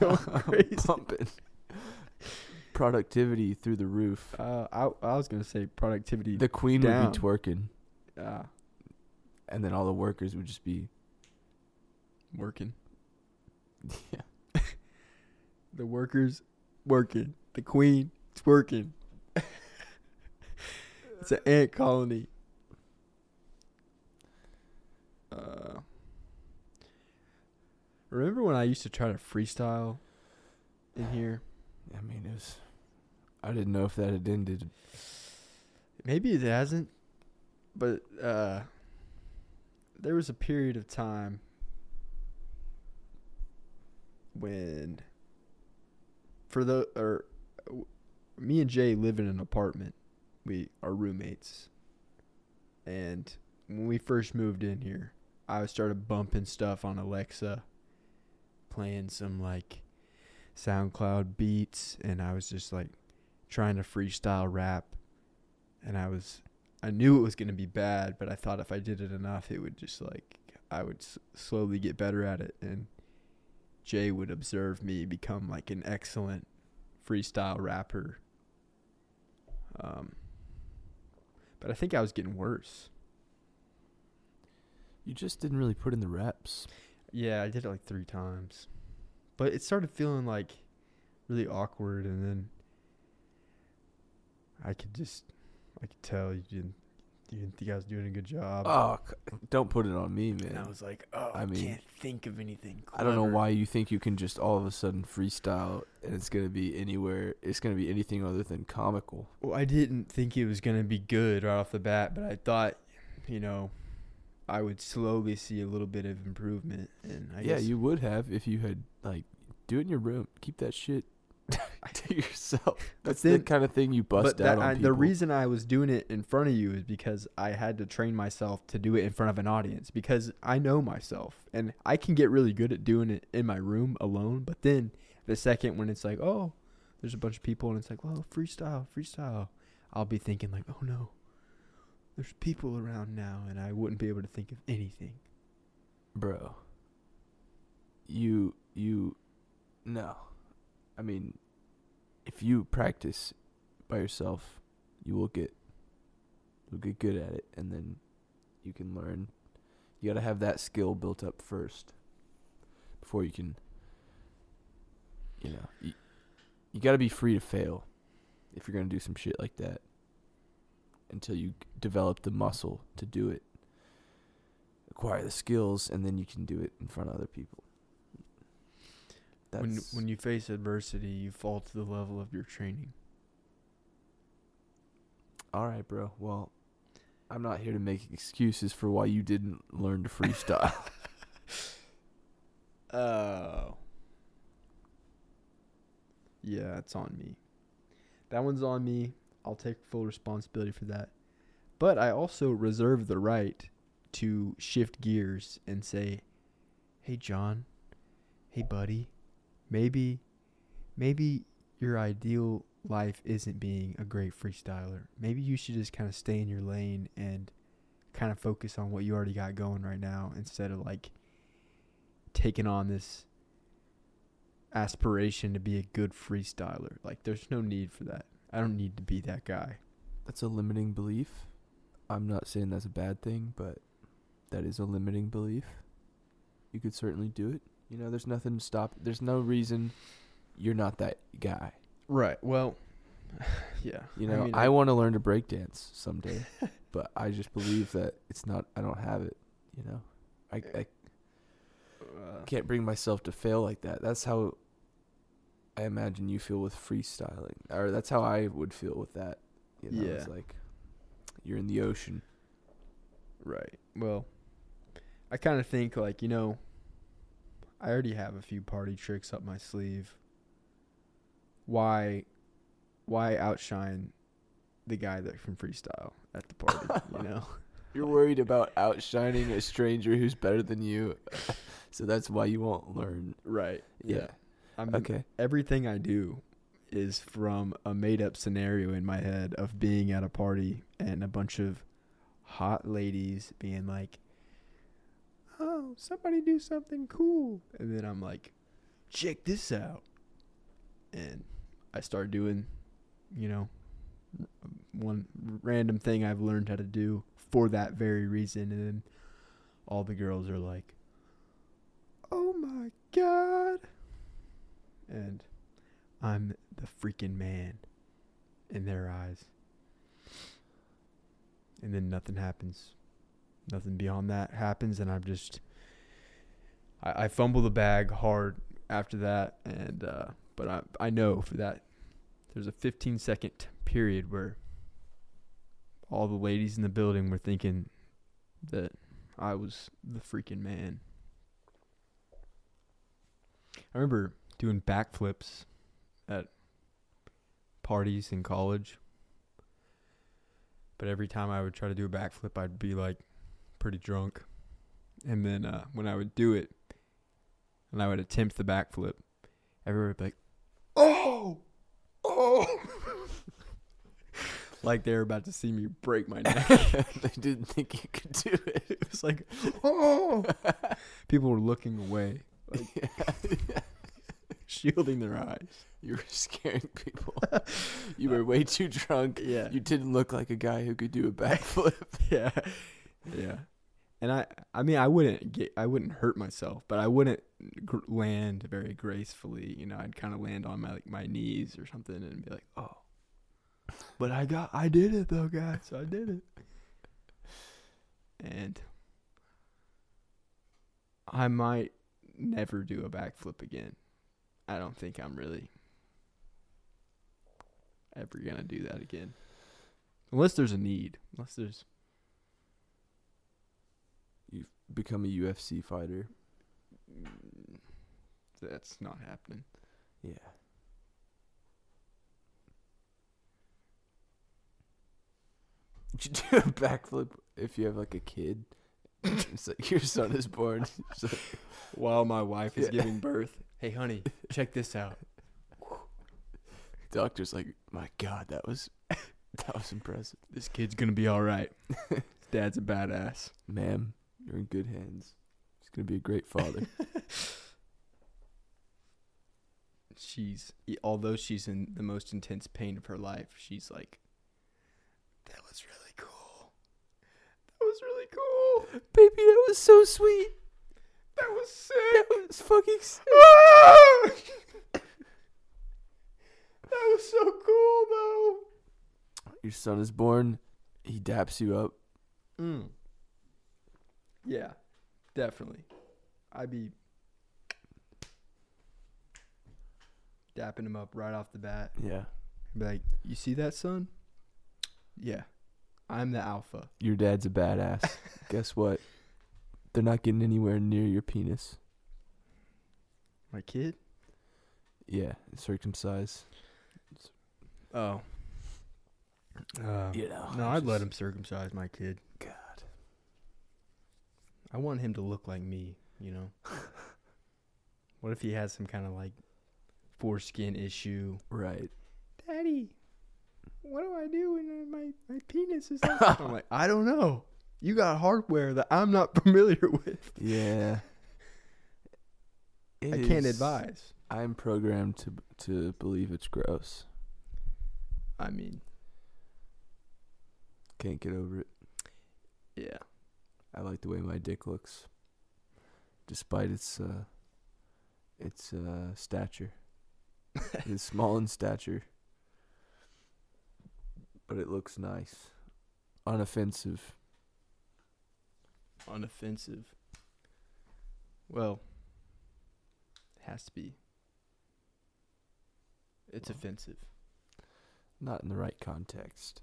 [0.00, 0.76] crazy.
[0.76, 1.26] pumping.
[2.72, 4.34] Productivity through the roof.
[4.38, 6.36] Uh, I I was gonna say productivity.
[6.36, 7.64] The queen would be twerking,
[8.20, 8.44] uh,
[9.48, 10.86] and then all the workers would just be
[12.36, 12.72] working.
[14.12, 14.20] yeah.
[15.78, 16.42] The workers
[16.84, 17.32] working.
[17.54, 18.92] The queen is working.
[21.20, 22.26] it's an ant colony.
[25.30, 25.78] Uh,
[28.10, 29.98] remember when I used to try to freestyle
[30.96, 31.42] in here?
[31.96, 32.56] I mean, it was.
[33.42, 34.68] I didn't know if that had ended.
[36.04, 36.88] Maybe it hasn't,
[37.76, 38.62] but uh,
[39.98, 41.38] there was a period of time
[44.34, 45.00] when,
[46.48, 47.24] for the or,
[48.38, 49.94] me and Jay live in an apartment.
[50.44, 51.68] We are roommates,
[52.86, 53.30] and
[53.68, 55.12] when we first moved in here,
[55.48, 57.62] I started bumping stuff on Alexa,
[58.70, 59.82] playing some like
[60.56, 62.88] SoundCloud beats and I was just like
[63.48, 64.86] trying to freestyle rap.
[65.86, 66.42] And I was
[66.82, 69.12] I knew it was going to be bad, but I thought if I did it
[69.12, 70.38] enough it would just like
[70.70, 72.54] I would s- slowly get better at it.
[72.60, 72.86] And
[73.88, 76.46] Jay would observe me become like an excellent
[77.08, 78.18] freestyle rapper.
[79.80, 80.12] Um
[81.58, 82.90] but I think I was getting worse.
[85.06, 86.66] You just didn't really put in the reps.
[87.12, 88.68] Yeah, I did it like three times.
[89.38, 90.52] But it started feeling like
[91.26, 92.50] really awkward and then
[94.62, 95.24] I could just
[95.82, 96.74] I could tell you didn't
[97.30, 98.66] you didn't think I was doing a good job.
[98.66, 98.98] Oh,
[99.50, 100.48] don't put it on me, man.
[100.48, 102.82] and I was like, Oh, I I mean, can't think of anything.
[102.94, 106.14] I don't know why you think you can just all of a sudden freestyle and
[106.14, 107.34] it's gonna be anywhere.
[107.42, 109.28] It's gonna be anything other than comical.
[109.42, 112.36] Well, I didn't think it was gonna be good right off the bat, but I
[112.36, 112.76] thought,
[113.26, 113.70] you know,
[114.48, 118.32] I would slowly see a little bit of improvement and I yeah, you would have
[118.32, 119.24] if you had like
[119.66, 120.28] do it in your room.
[120.40, 121.04] Keep that shit
[121.94, 122.78] to yourself.
[123.02, 125.64] That's the kind of thing you bust but out that, I, the reason I was
[125.64, 128.96] doing it in front of you is because I had to train myself to do
[128.96, 132.52] it in front of an audience because I know myself and I can get really
[132.52, 134.40] good at doing it in my room alone.
[134.40, 134.92] But then
[135.26, 136.52] the second when it's like, oh,
[137.00, 139.48] there's a bunch of people and it's like, well, freestyle, freestyle,
[139.92, 141.08] I'll be thinking like, oh no,
[142.16, 145.12] there's people around now, and I wouldn't be able to think of anything.
[146.16, 146.56] bro.
[148.08, 149.14] You you
[149.84, 150.16] no.
[150.98, 151.38] I mean,
[152.26, 153.32] if you practice
[153.88, 154.60] by yourself,
[155.04, 155.54] you will get
[156.70, 157.96] you'll get good at it and then
[158.64, 159.28] you can learn.
[160.00, 161.92] You got to have that skill built up first
[163.00, 163.56] before you can
[165.40, 165.92] you know, you,
[166.72, 167.84] you got to be free to fail
[168.54, 169.80] if you're to do some shit like that
[171.10, 173.42] until you develop the muscle to do it
[174.90, 177.62] acquire the skills and then you can do it in front of other people
[179.50, 182.92] That's when you face adversity, you fall to the level of your training.
[185.54, 186.52] all right bro well
[187.30, 190.74] i'm not here to make excuses for why you didn't learn to freestyle
[192.92, 193.76] Oh.
[196.42, 197.36] Yeah, it's on me.
[198.30, 199.12] That one's on me.
[199.44, 201.10] I'll take full responsibility for that.
[201.78, 203.62] But I also reserve the right
[204.12, 206.20] to shift gears and say,
[207.02, 207.66] "Hey John,
[208.50, 209.10] hey buddy,
[209.70, 210.20] maybe
[210.96, 211.44] maybe
[211.80, 215.02] your ideal life isn't being a great freestyler.
[215.20, 217.50] Maybe you should just kind of stay in your lane and
[218.14, 221.10] kind of focus on what you already got going right now instead of like
[222.32, 223.26] taking on this
[224.74, 226.96] aspiration to be a good freestyler.
[227.04, 228.26] Like there's no need for that.
[228.52, 229.76] I don't need to be that guy.
[230.26, 231.30] that's a limiting belief
[232.10, 233.78] i'm not saying that's a bad thing but
[234.50, 235.64] that is a limiting belief
[236.72, 239.90] you could certainly do it you know there's nothing to stop there's no reason
[240.56, 241.72] you're not that guy
[242.10, 242.38] Right.
[242.42, 242.74] Well,
[243.84, 244.00] yeah.
[244.16, 246.46] You know, I, mean, I- want to learn to break dance someday,
[246.92, 248.64] but I just believe that it's not.
[248.74, 249.36] I don't have it.
[249.76, 250.00] You know,
[250.50, 250.86] I, I
[252.00, 254.00] Uh, can't bring myself to fail like that.
[254.00, 254.56] That's how
[255.76, 259.38] I imagine you feel with freestyling, or that's how I would feel with that.
[259.82, 260.32] You know, it's Yeah.
[260.34, 260.54] like
[261.44, 262.22] you're in the ocean.
[263.44, 263.74] Right.
[263.94, 264.24] Well,
[265.30, 266.56] I kind of think like you know,
[267.80, 270.14] I already have a few party tricks up my sleeve.
[271.66, 272.24] Why,
[273.06, 274.12] why outshine
[274.86, 276.86] the guy that can freestyle at the party?
[277.16, 277.42] you know.
[277.94, 281.16] You're worried about outshining a stranger who's better than you,
[281.90, 283.34] so that's why you won't learn.
[283.44, 283.82] Right.
[284.04, 284.28] Yeah.
[284.76, 285.24] I mean, Okay.
[285.38, 286.40] everything I do
[286.90, 291.22] is from a made up scenario in my head of being at a party and
[291.24, 291.82] a bunch of
[292.44, 294.18] hot ladies being like,
[295.60, 298.52] "Oh, somebody do something cool," and then I'm like,
[299.10, 300.02] "Check this out,"
[301.12, 301.44] and
[301.92, 302.66] I start doing,
[303.36, 303.68] you know,
[304.92, 305.26] one
[305.62, 309.02] random thing I've learned how to do for that very reason, and then
[309.86, 310.94] all the girls are like,
[312.30, 313.80] "Oh my god."
[315.08, 315.42] and
[316.22, 317.78] I'm the freaking man
[318.70, 319.44] in their eyes.
[321.82, 322.90] And then nothing happens.
[323.70, 325.60] Nothing beyond that happens, and I'm just.
[327.02, 328.56] I, I fumble the bag hard
[328.88, 330.26] after that, and uh,
[330.56, 331.82] but I I know for that
[332.54, 334.56] there's a 15 second period where
[336.10, 337.88] all the ladies in the building were thinking
[338.70, 338.92] that
[339.38, 341.00] I was the freaking man.
[343.76, 345.66] I remember doing backflips
[346.28, 346.48] at
[347.82, 348.98] parties in college.
[350.98, 353.18] But every time I would try to do a backflip, I'd be like
[353.78, 354.42] pretty drunk.
[355.26, 356.70] And then uh, when I would do it,
[357.92, 359.14] and I would attempt the backflip,
[359.86, 360.36] everyone would be like,
[360.96, 361.58] "Oh,
[362.24, 362.66] oh!"
[364.82, 366.66] like they were about to see me break my neck.
[367.22, 368.84] they didn't think you could do it.
[368.90, 369.42] it was like,
[369.82, 370.44] "Oh!"
[371.28, 372.42] People were looking away,
[372.94, 373.80] Yeah.
[374.66, 375.84] shielding their eyes.
[376.00, 377.34] You were scaring people.
[378.16, 379.40] You were way too drunk.
[379.42, 381.94] Yeah, You didn't look like a guy who could do a backflip.
[382.30, 382.50] yeah,
[383.36, 383.56] yeah.
[384.20, 387.40] And I, I mean, I wouldn't get, I wouldn't hurt myself, but I wouldn't
[387.84, 389.76] gr- land very gracefully.
[389.78, 392.50] You know, I'd kind of land on my like my knees or something and be
[392.50, 392.96] like, oh.
[394.18, 395.90] But I got, I did it though, guys.
[395.94, 396.42] I did it.
[398.40, 398.80] And
[401.32, 401.92] I might
[402.36, 403.94] never do a backflip again.
[404.68, 405.70] I don't think I'm really
[408.16, 409.34] ever gonna do that again,
[410.32, 411.18] unless there's a need.
[411.36, 411.84] Unless there's
[414.92, 416.28] Become a UFC fighter.
[418.60, 419.64] That's not happening.
[420.22, 420.32] Yeah.
[426.12, 428.64] Would you do a backflip if you have like a kid?
[429.24, 430.84] it's like your son is born.
[431.22, 431.38] Like,
[431.94, 433.02] While my wife is Yeah.
[433.02, 435.18] giving birth, hey honey, check this out.
[437.10, 441.72] doctor's like, my God, that was that was impressive, This kid's gonna be all right.
[442.50, 443.50] Dad's a badass.
[443.66, 444.12] ma'am.
[444.44, 445.34] You're in good hands.
[445.78, 446.86] He's gonna be a great father.
[450.20, 450.72] She's
[451.04, 454.18] although she's in the most intense pain of her life, she's like,
[455.44, 456.72] that was really cool.
[457.78, 459.00] That was really cool.
[459.12, 460.48] Baby, that was so sweet.
[461.38, 461.94] That was sick.
[462.12, 463.24] That was fucking sick.
[463.32, 464.30] Ah!
[464.92, 465.02] that
[466.90, 468.56] was so cool though.
[469.62, 470.58] Your son is born.
[471.04, 471.92] He daps you up.
[472.60, 472.88] Mm.
[474.48, 474.70] Yeah,
[475.34, 475.84] definitely.
[476.52, 476.88] I'd be
[480.56, 481.90] dapping him up right off the bat.
[482.02, 482.22] Yeah.
[482.76, 484.08] Be like, "You see that, son?
[485.20, 485.42] Yeah,
[486.08, 488.16] I'm the alpha." Your dad's a badass.
[488.48, 489.00] Guess what?
[489.92, 491.76] They're not getting anywhere near your penis.
[493.52, 493.94] My kid?
[495.06, 496.44] Yeah, circumcised.
[497.94, 498.20] Oh.
[499.82, 500.50] Uh, You know.
[500.56, 502.18] no, I'd let him circumcise my kid.
[502.38, 502.52] God.
[504.72, 505.96] I want him to look like me.
[506.20, 506.50] You know.
[508.20, 509.32] what if he has some kind of like
[510.18, 511.38] foreskin issue?
[511.50, 511.90] Right.
[512.46, 512.88] Daddy,
[513.82, 516.40] what do I do when my my penis is like?
[516.40, 517.44] I'm like, I don't know.
[517.80, 520.32] You got hardware that I'm not familiar with.
[520.40, 520.98] Yeah.
[523.00, 524.12] I It can't is- advise.
[524.30, 525.32] I'm programmed to
[525.64, 527.04] to believe it's gross.
[528.38, 528.80] I mean,
[530.98, 531.66] Can't get over it.
[532.76, 532.98] yeah.
[533.78, 535.04] I like the way my dick looks,
[536.26, 537.24] despite its uh,
[538.36, 539.70] its uh, stature.
[540.84, 542.02] it's small in stature,
[544.48, 545.50] but it looks nice,
[546.26, 546.98] unoffensive.
[549.06, 549.84] Unoffensive.
[551.48, 551.80] Well,
[553.36, 553.94] it has to be.
[556.32, 556.56] It's Well.
[556.58, 556.96] offensive.
[558.20, 559.62] Not in the right context.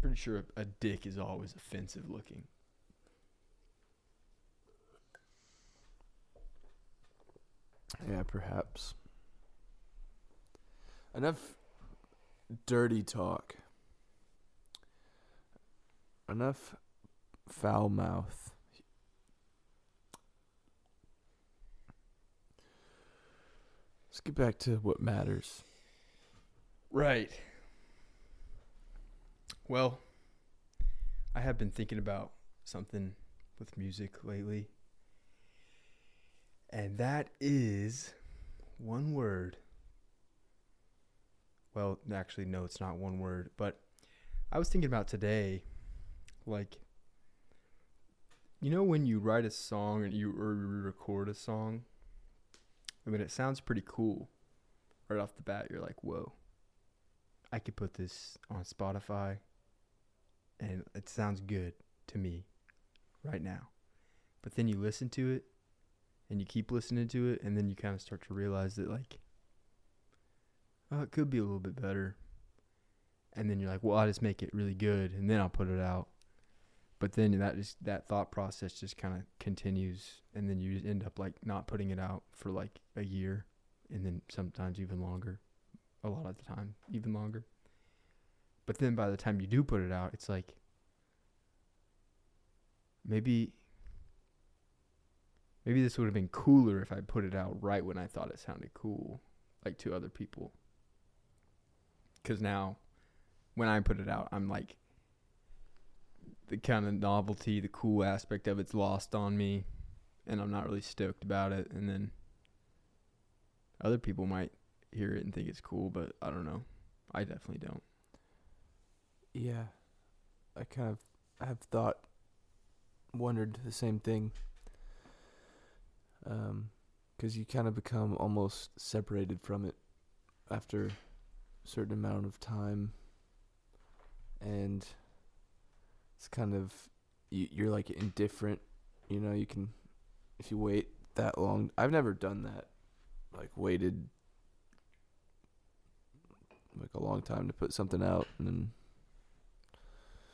[0.00, 2.44] Pretty sure a, dick is always offensive looking.
[8.08, 8.94] Yeah, perhaps.
[11.16, 11.56] Enough
[12.66, 13.56] dirty talk.
[16.30, 16.76] Enough
[17.48, 18.52] foul mouth.
[24.10, 25.62] Let's get back to what matters.
[26.90, 27.30] Right.
[29.70, 29.98] Well,
[31.34, 32.32] I have been thinking about
[32.64, 33.12] something
[33.58, 34.68] with music lately.
[36.70, 38.14] And that is
[38.78, 39.58] one word.
[41.74, 43.50] Well, actually, no, it's not one word.
[43.58, 43.78] But
[44.50, 45.64] I was thinking about today,
[46.46, 46.78] like,
[48.62, 51.82] you know, when you write a song and you or record a song,
[53.06, 54.30] I mean, it sounds pretty cool.
[55.08, 56.32] Right off the bat, you're like, whoa.
[57.52, 59.36] I could put this on Spotify
[60.60, 61.74] and it sounds good
[62.08, 62.46] to me
[63.22, 63.68] right now.
[64.42, 65.44] But then you listen to it
[66.30, 68.90] and you keep listening to it and then you kind of start to realize that
[68.90, 69.18] like
[70.92, 72.16] oh, it could be a little bit better.
[73.34, 75.68] And then you're like, well, I'll just make it really good and then I'll put
[75.68, 76.08] it out.
[76.98, 81.04] But then that just that thought process just kind of continues and then you end
[81.04, 83.46] up like not putting it out for like a year
[83.92, 85.40] and then sometimes even longer
[86.02, 87.44] a lot of the time, even longer.
[88.68, 90.54] But then by the time you do put it out, it's like
[93.02, 93.54] maybe
[95.64, 98.28] maybe this would have been cooler if I put it out right when I thought
[98.28, 99.22] it sounded cool,
[99.64, 100.52] like to other people.
[102.24, 102.76] Cuz now
[103.54, 104.76] when I put it out, I'm like
[106.48, 109.64] the kind of novelty, the cool aspect of it's lost on me
[110.26, 112.10] and I'm not really stoked about it and then
[113.80, 114.52] other people might
[114.92, 116.64] hear it and think it's cool, but I don't know.
[117.14, 117.82] I definitely don't.
[119.40, 119.66] Yeah,
[120.56, 121.98] I kind of have thought,
[123.16, 124.32] wondered the same thing.
[126.28, 126.70] Um,
[127.16, 129.76] because you kind of become almost separated from it
[130.50, 130.90] after a
[131.64, 132.90] certain amount of time,
[134.40, 134.84] and
[136.16, 136.72] it's kind of
[137.30, 138.58] you, you're like indifferent.
[139.08, 139.68] You know, you can
[140.40, 141.70] if you wait that long.
[141.78, 142.66] I've never done that,
[143.36, 144.08] like waited
[146.76, 148.70] like a long time to put something out and then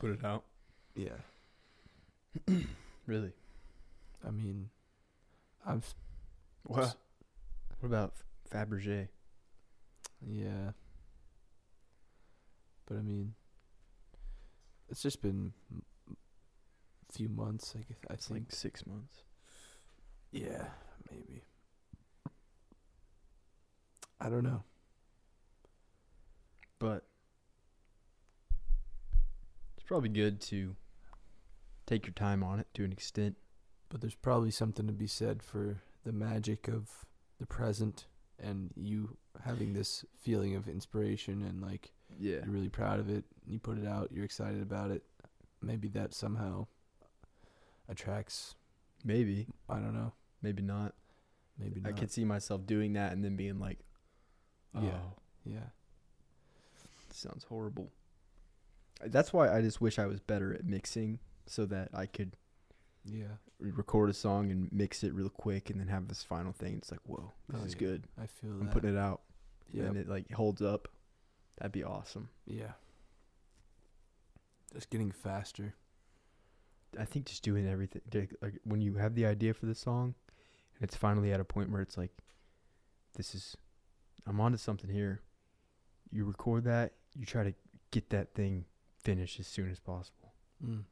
[0.05, 0.44] Put it out.
[0.94, 1.16] yeah
[3.07, 3.32] Really?
[4.26, 4.68] i mean
[5.66, 5.94] i'm s-
[6.64, 6.94] What?
[7.80, 8.12] What about
[8.50, 9.09] Fabergé?
[10.26, 10.72] yeah
[12.86, 13.32] but i mean
[14.90, 15.52] it's just been
[16.11, 19.22] a few months i guess i It's think like six months.
[20.32, 20.66] yeah
[21.11, 21.42] maybe
[24.20, 24.62] i don't know
[26.78, 27.05] But
[29.85, 30.74] it's probably good to
[31.85, 33.37] take your time on it to an extent.
[33.91, 36.89] but there's probably something to be said for the magic of
[37.39, 38.07] the present
[38.43, 42.37] and you having this feeling of inspiration and like Yeah.
[42.45, 45.03] you're really proud of it you put it out you're excited about it
[45.61, 46.66] maybe that somehow
[47.87, 48.55] attracts
[49.05, 49.47] Maybe.
[49.68, 50.95] i don't know Maybe not.
[51.59, 53.80] maybe I could see myself doing that and then being like,
[54.74, 55.01] oh, Yeah.
[55.45, 55.68] yeah
[57.11, 57.93] sounds horrible.
[59.05, 62.36] That's why I just wish I was better at mixing so that I could
[63.05, 66.76] yeah record a song and mix it real quick and then have this final thing.
[66.78, 67.78] It's like, whoa, this Oh, is yeah.
[67.78, 68.05] good.
[68.20, 69.20] i feel I'm that putting it out.
[69.72, 70.88] yeah And it like holds up.
[71.59, 72.28] That'd be awesome.
[72.47, 72.72] yeah
[74.72, 75.74] just getting faster
[76.99, 80.14] I think just doing everything like, like when you have the idea for the song
[80.76, 82.11] and it's finally at a point where it's like
[83.16, 83.57] this is
[84.26, 85.20] I'm onto something here.
[86.11, 87.53] You record that, you try to
[87.90, 88.64] get that thing
[89.05, 90.32] finished as soon as possible
[90.64, 90.82] mm.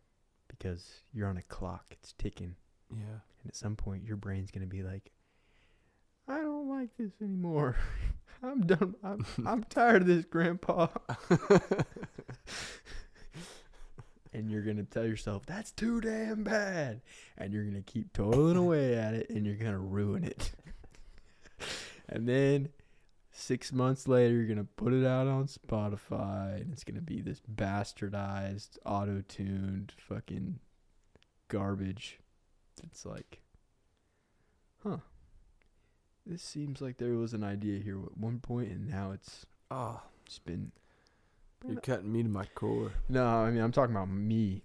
[0.49, 2.57] because you're on a clock, it's ticking,
[2.91, 5.11] yeah and at some point your brain's going to be like
[6.29, 7.77] I don't like this anymore.
[8.45, 8.95] I'm done.
[9.03, 10.87] I'm I'm tired of this, grandpa.
[14.33, 17.01] and you're gonna tell yourself that's too damn bad,
[17.37, 20.53] and you're gonna keep toiling away at it, and you're gonna ruin it.
[22.09, 22.69] and then
[23.33, 27.41] six months later, you're gonna put it out on Spotify, and it's gonna be this
[27.53, 30.61] bastardized, auto-tuned, fucking
[31.49, 32.21] garbage.
[32.85, 33.41] It's like,
[34.83, 34.99] huh?
[36.25, 40.01] This seems like there was an idea here at one point, and now it's oh
[40.27, 40.71] it's been
[41.67, 44.63] you're cutting me to my core no, I mean I'm talking about me.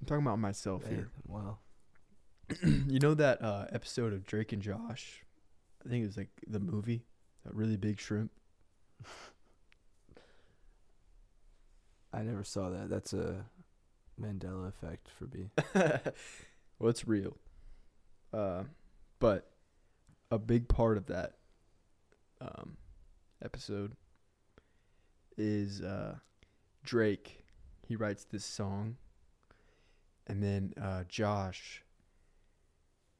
[0.00, 1.10] I'm talking about myself Man, here.
[1.26, 1.58] wow
[2.62, 5.24] you know that uh, episode of Drake and Josh?
[5.84, 7.04] I think it was like the movie,
[7.46, 8.30] that really big shrimp.
[12.12, 13.44] i never saw that that's a
[14.20, 15.50] mandela effect for me
[16.78, 17.36] well, it's real.
[18.32, 18.64] Uh,
[19.18, 19.50] but
[20.30, 21.34] a big part of that
[22.40, 22.76] um,
[23.42, 23.92] episode
[25.36, 26.16] is uh,
[26.84, 27.44] Drake.
[27.86, 28.96] He writes this song,
[30.26, 31.82] and then uh, Josh.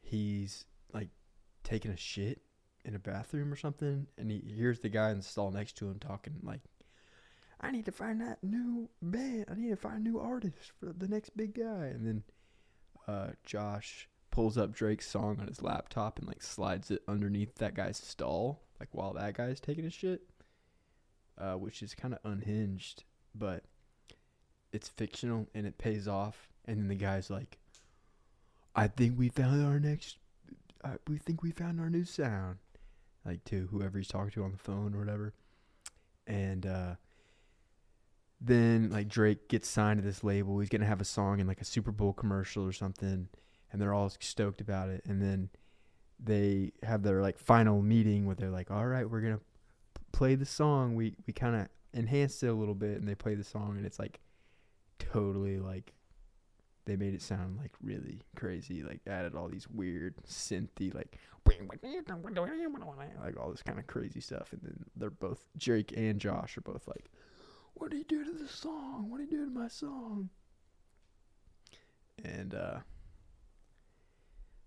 [0.02, 1.08] He's like
[1.64, 2.40] taking a shit
[2.86, 5.90] in a bathroom or something, and he hears the guy in the stall next to
[5.90, 6.60] him talking like,
[7.60, 9.46] "I need to find that new band.
[9.50, 12.22] I need to find a new artist for the next big guy." And then
[13.08, 17.74] uh, Josh pulls up Drake's song on his laptop and like slides it underneath that
[17.74, 20.22] guy's stall, like while that guy's taking a shit,
[21.38, 23.02] uh, which is kind of unhinged,
[23.34, 23.64] but
[24.72, 26.48] it's fictional and it pays off.
[26.66, 27.58] And then the guy's like,
[28.76, 30.18] "I think we found our next.
[31.08, 32.58] We think we found our new sound."
[33.26, 35.34] Like to whoever he's talking to on the phone or whatever,
[36.26, 36.94] and uh,
[38.40, 40.58] then like Drake gets signed to this label.
[40.60, 43.28] He's gonna have a song in like a Super Bowl commercial or something,
[43.72, 45.02] and they're all stoked about it.
[45.06, 45.50] And then
[46.22, 49.40] they have their like final meeting where they're like, "All right, we're gonna
[50.12, 50.94] play the song.
[50.94, 53.84] We we kind of enhanced it a little bit." And they play the song, and
[53.84, 54.20] it's like
[54.98, 55.92] totally like
[56.86, 58.82] they made it sound like really crazy.
[58.82, 61.18] Like added all these weird synthy like
[63.22, 64.52] like all this kind of crazy stuff.
[64.52, 67.10] And then they're both Drake and Josh are both like
[67.74, 69.10] what do you do to the song?
[69.10, 70.30] What do you do to my song?
[72.24, 72.78] And uh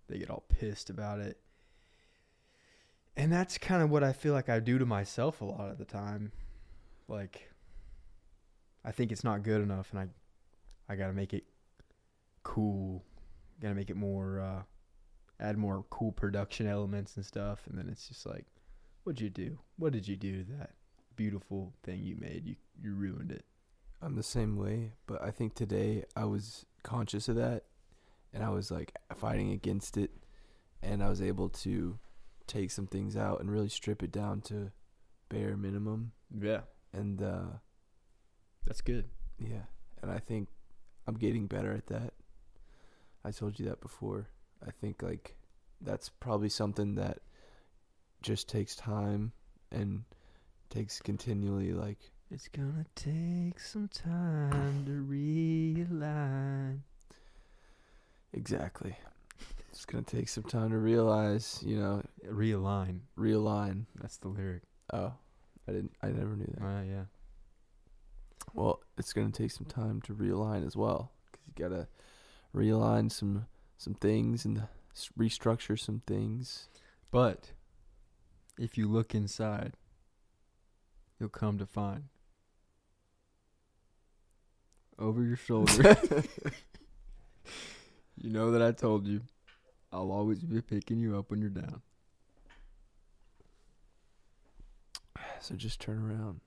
[0.07, 1.39] they get all pissed about it.
[3.15, 5.77] And that's kind of what I feel like I do to myself a lot of
[5.77, 6.33] the time.
[7.07, 7.49] Like
[8.83, 10.07] I think it's not good enough and I
[10.91, 11.43] I got to make it
[12.53, 13.03] cool.
[13.61, 14.61] Got to make it more uh
[15.39, 18.45] add more cool production elements and stuff and then it's just like
[19.03, 19.59] what'd you do?
[19.77, 20.71] What did you do to that
[21.15, 22.45] beautiful thing you made?
[22.45, 23.45] You you ruined it.
[24.01, 27.65] I'm the same way, but I think today I was conscious of that
[28.33, 30.11] and I was like fighting against it
[30.81, 31.99] and I was able to
[32.47, 34.71] take some things out and really strip it down to
[35.29, 36.61] bare minimum Yeah.
[36.93, 37.59] and uh
[38.65, 39.05] That's good.
[39.37, 39.65] yeah,
[40.01, 40.47] and I think
[41.07, 42.13] I'm getting better at that.
[43.25, 44.27] I told you that before.
[44.65, 45.35] I think like
[45.81, 47.19] that's probably something that
[48.21, 49.31] just takes time
[49.71, 50.03] and
[50.69, 51.97] takes continually like
[52.31, 56.79] It's gonna take some time to realign.
[58.33, 58.95] exactly.
[59.71, 62.99] It's gonna take some time to realize, you know, Realign.
[63.17, 63.85] realign.
[64.01, 64.63] That's the lyric.
[64.91, 65.13] Oh,
[65.67, 65.93] I didn't.
[66.01, 66.65] I never knew that.
[66.65, 67.03] Uh, yeah.
[68.53, 71.87] Well, it's gonna take some time to realign as well, because you gotta
[72.53, 73.45] realign some
[73.77, 74.63] some things and
[75.17, 76.67] restructure some things.
[77.11, 77.51] But
[78.57, 79.73] if you look inside,
[81.19, 82.03] you'll come to find
[84.99, 85.97] over your shoulder.
[88.17, 89.21] you know that I told you.
[89.91, 91.81] I'll always be picking you up when you're down.
[95.41, 96.41] So just turn around.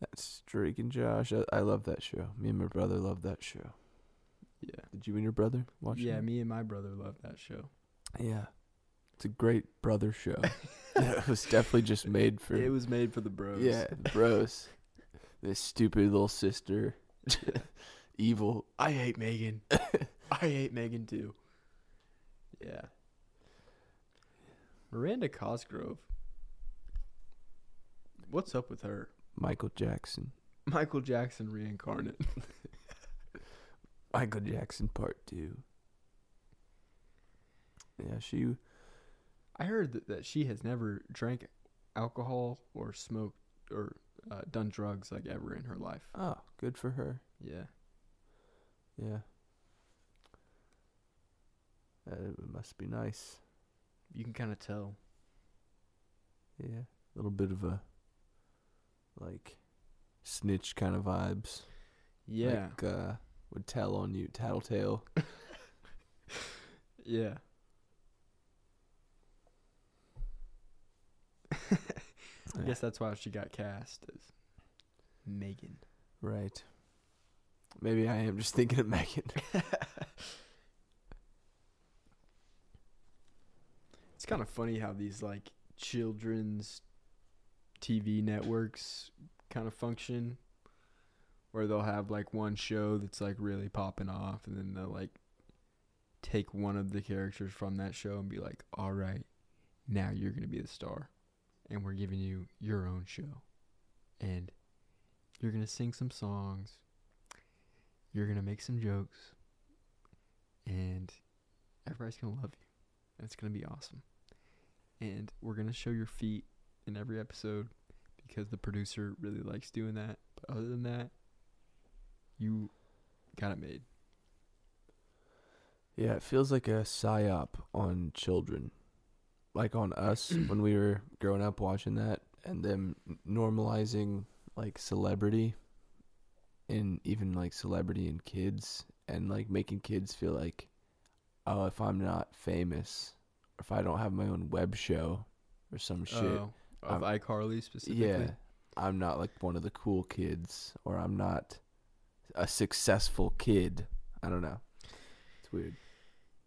[0.00, 1.32] That's Drake and Josh.
[1.32, 2.28] I, I love that show.
[2.38, 3.72] Me and my brother love that show.
[4.60, 4.80] Yeah.
[4.92, 6.16] Did you and your brother watch yeah, it?
[6.16, 7.68] Yeah, me and my brother love that show.
[8.18, 8.46] Yeah.
[9.14, 10.40] It's a great brother show.
[10.96, 13.62] it was definitely just made for It was made for the bros.
[13.62, 14.68] Yeah, the bros.
[15.42, 16.96] this stupid little sister.
[18.18, 18.66] Evil.
[18.78, 19.62] I hate Megan.
[19.70, 21.34] I hate Megan too.
[22.64, 22.82] Yeah.
[24.90, 25.98] Miranda Cosgrove.
[28.30, 29.08] What's up with her?
[29.36, 30.32] Michael Jackson.
[30.66, 32.20] Michael Jackson reincarnate.
[34.12, 35.58] Michael Jackson part two.
[38.02, 38.56] Yeah, she
[39.58, 41.46] I heard that, that she has never drank
[41.94, 43.38] alcohol or smoked
[43.70, 43.96] or
[44.30, 46.08] uh, done drugs like ever in her life.
[46.14, 47.20] Oh, good for her.
[47.40, 47.64] Yeah.
[49.00, 49.18] Yeah.
[52.10, 53.36] Uh, it must be nice.
[54.14, 54.96] You can kind of tell.
[56.62, 56.80] Yeah.
[56.80, 57.80] A little bit of a
[59.18, 59.56] like
[60.22, 61.62] snitch kind of vibes.
[62.26, 62.68] Yeah.
[62.70, 63.12] Like uh
[63.52, 65.04] would tell on you, tattletale.
[67.04, 67.34] yeah.
[71.62, 74.20] I guess that's why she got cast as
[75.26, 75.76] Megan.
[76.22, 76.62] Right.
[77.80, 79.24] Maybe I am just thinking of Megan.
[84.16, 86.80] It's kind of funny how these like children's
[87.80, 89.10] TV networks
[89.50, 90.36] kind of function
[91.52, 95.20] where they'll have like one show that's like really popping off and then they'll like
[96.22, 99.24] take one of the characters from that show and be like, "All right,
[99.88, 101.10] now you're going to be the star
[101.70, 103.42] and we're giving you your own show."
[104.20, 104.50] And
[105.40, 106.78] you're going to sing some songs.
[108.12, 109.34] You're going to make some jokes.
[110.66, 111.12] And
[111.86, 112.66] everybody's going to love you
[113.18, 114.02] and it's gonna be awesome.
[115.00, 116.44] And we're gonna show your feet
[116.86, 117.68] in every episode
[118.26, 120.18] because the producer really likes doing that.
[120.34, 121.10] But other than that,
[122.38, 122.70] you
[123.40, 123.82] got it made.
[125.96, 128.70] Yeah, it feels like a psyop on children.
[129.54, 132.96] Like on us when we were growing up watching that and them
[133.28, 134.24] normalizing
[134.56, 135.54] like celebrity
[136.68, 140.68] and even like celebrity in kids and like making kids feel like
[141.46, 143.14] oh if I'm not famous
[143.58, 145.24] or if I don't have my own web show
[145.72, 146.52] or some shit Oh,
[146.82, 148.06] of Um, iCarly specifically.
[148.06, 148.30] yeah
[148.76, 151.58] I'm not like one of the cool kids or I'm not
[152.34, 153.86] a successful kid.
[154.22, 154.60] I don't know.
[155.40, 155.76] It's weird.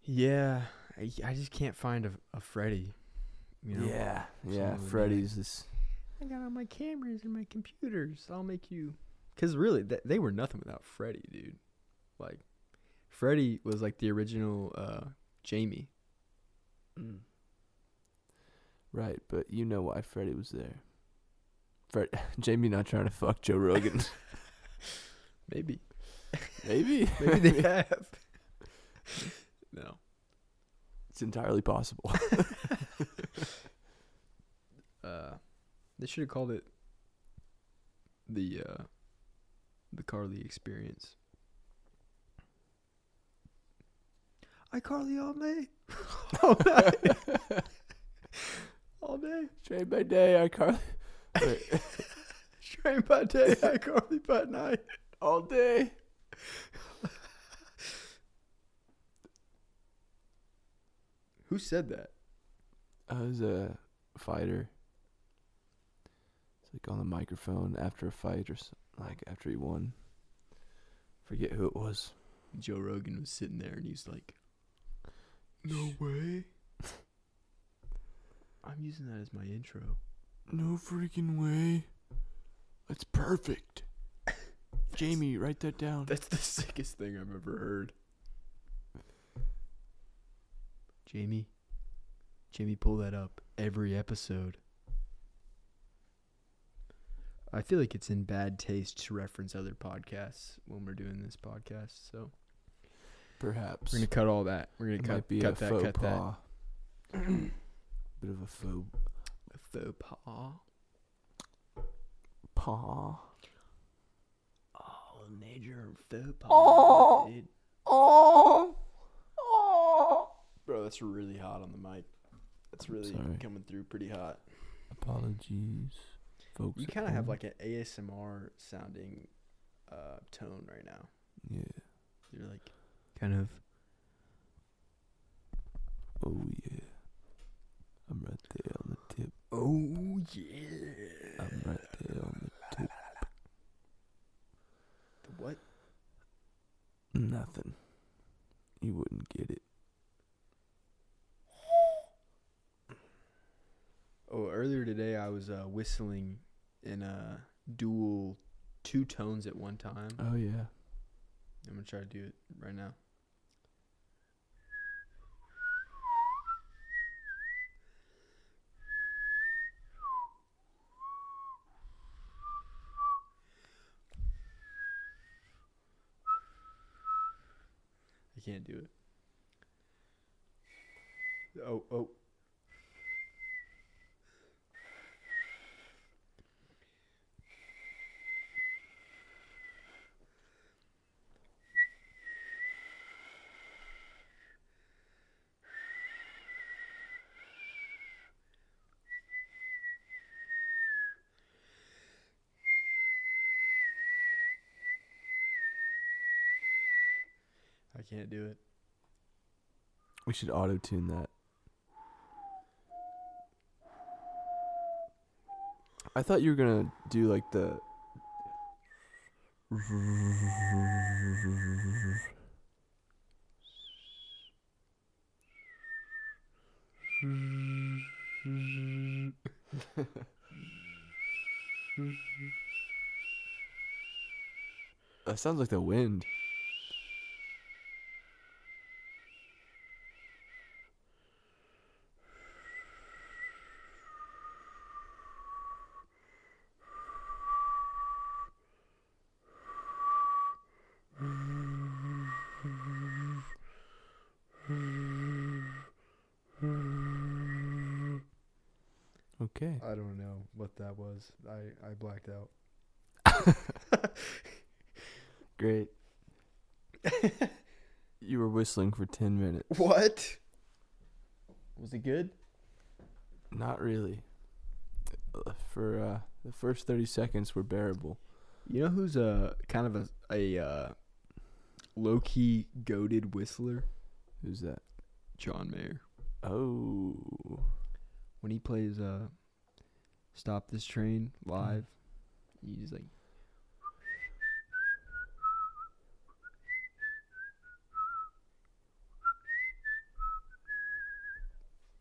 [0.04, 0.62] Yeah.
[0.98, 2.94] I, I just can't find a, a Freddie.
[3.64, 3.88] You know?
[3.88, 4.72] yeah, yeah.
[4.72, 5.68] Something Freddie's this.
[6.22, 8.28] I got all my cameras and my computers.
[8.32, 8.94] I'll make you.
[9.36, 11.56] Because really, th- they were nothing without Freddie, dude.
[12.20, 12.40] Like,
[13.08, 15.06] Freddie was like the original uh,
[15.44, 15.90] Jamie.
[17.00, 17.20] Mm.
[18.92, 20.76] Right, but you know why Freddie was there.
[21.90, 22.10] Fred,
[22.40, 24.02] Jamie not trying to fuck Joe Rogan.
[25.54, 25.80] Maybe.
[26.68, 27.10] Maybe.
[27.20, 28.08] Maybe they have.
[29.74, 29.96] no.
[31.10, 32.12] It's entirely possible.
[35.04, 35.32] Uh,
[35.98, 36.64] they should have called it
[38.28, 38.84] the uh,
[39.94, 41.16] the Carly experience.
[44.72, 45.68] I Carly all day,
[46.44, 47.18] all night,
[49.02, 49.44] all day.
[49.66, 50.78] Train by day, I Carly.
[51.42, 51.62] Wait,
[52.62, 54.80] Train by day, I Carly by night.
[55.22, 55.92] all day.
[61.46, 62.12] Who said that?
[63.10, 63.78] I was a
[64.18, 64.70] fighter.
[66.64, 68.70] It's like on the microphone after a fight or s
[69.00, 69.94] like after he won.
[71.26, 72.12] Forget who it was.
[72.60, 74.36] Joe Rogan was sitting there and he's like,
[75.64, 76.46] "No way."
[78.64, 79.82] I'm using that as my intro.
[80.52, 81.86] No freaking way.
[82.88, 83.84] That's perfect.
[84.96, 86.06] Jamie, write that down.
[86.06, 87.94] That's the sickest thing I've ever heard.
[91.06, 91.48] Jamie,
[92.52, 94.58] Jamie, pull that up every episode.
[97.52, 101.36] I feel like it's in bad taste to reference other podcasts when we're doing this
[101.36, 102.30] podcast, so
[103.40, 103.92] Perhaps.
[103.92, 104.70] we're gonna cut all that.
[104.78, 106.36] We're gonna It cut, cut that, cut pas.
[108.22, 108.86] Bit of a faux.
[109.54, 110.52] A faux pas.
[112.56, 113.20] pas.
[114.76, 116.48] Oh, major faux pas.
[116.52, 117.30] Oh.
[117.32, 117.48] dude.
[117.86, 118.76] Oh.
[119.40, 120.32] Oh.
[120.66, 122.04] Bro, that's really hot on the mic.
[122.72, 123.38] That's really Sorry.
[123.40, 124.40] coming through pretty hot.
[124.92, 125.94] Apologies,
[126.56, 126.80] folks.
[126.80, 129.28] You kind of have like an ASMR sounding
[129.92, 131.08] uh, tone right now.
[131.50, 131.62] Yeah.
[132.32, 132.72] You're like
[133.20, 133.50] kind of.
[136.26, 136.69] Oh yeah.
[138.10, 139.32] I'm right there on the tip.
[139.52, 141.40] Oh yeah.
[141.40, 142.90] I'm right there on the tip.
[145.38, 145.58] What?
[147.14, 147.74] Nothing.
[148.82, 149.62] You wouldn't get it.
[154.32, 156.38] Oh, earlier today I was uh, whistling
[156.84, 157.42] in a
[157.76, 158.38] dual
[158.84, 160.12] two tones at one time.
[160.20, 160.66] Oh yeah.
[161.68, 162.94] I'm gonna try to do it right now.
[178.50, 178.90] Can't do it.
[181.66, 182.10] Oh, oh.
[208.10, 208.58] Can't do it.
[210.26, 211.30] We should auto tune that.
[216.16, 217.80] I thought you were gonna do like the.
[235.26, 236.26] That sounds like the wind.
[259.42, 259.76] Okay.
[259.84, 261.32] I don't know what that was.
[261.50, 262.50] I, I blacked out.
[265.58, 265.88] Great.
[268.22, 269.80] you were whistling for 10 minutes.
[269.80, 270.38] What?
[271.78, 272.30] Was it good?
[273.52, 274.22] Not really.
[275.34, 278.20] Uh, For uh, the first 30 seconds were bearable.
[278.68, 280.90] You know who's a kind of a a uh,
[281.96, 283.84] low key goaded whistler?
[284.44, 284.82] Who's that?
[285.38, 286.02] John Mayer.
[286.44, 287.64] Oh.
[288.42, 289.28] When he plays uh,
[290.34, 291.86] "Stop This Train" live,
[292.62, 293.04] he's like,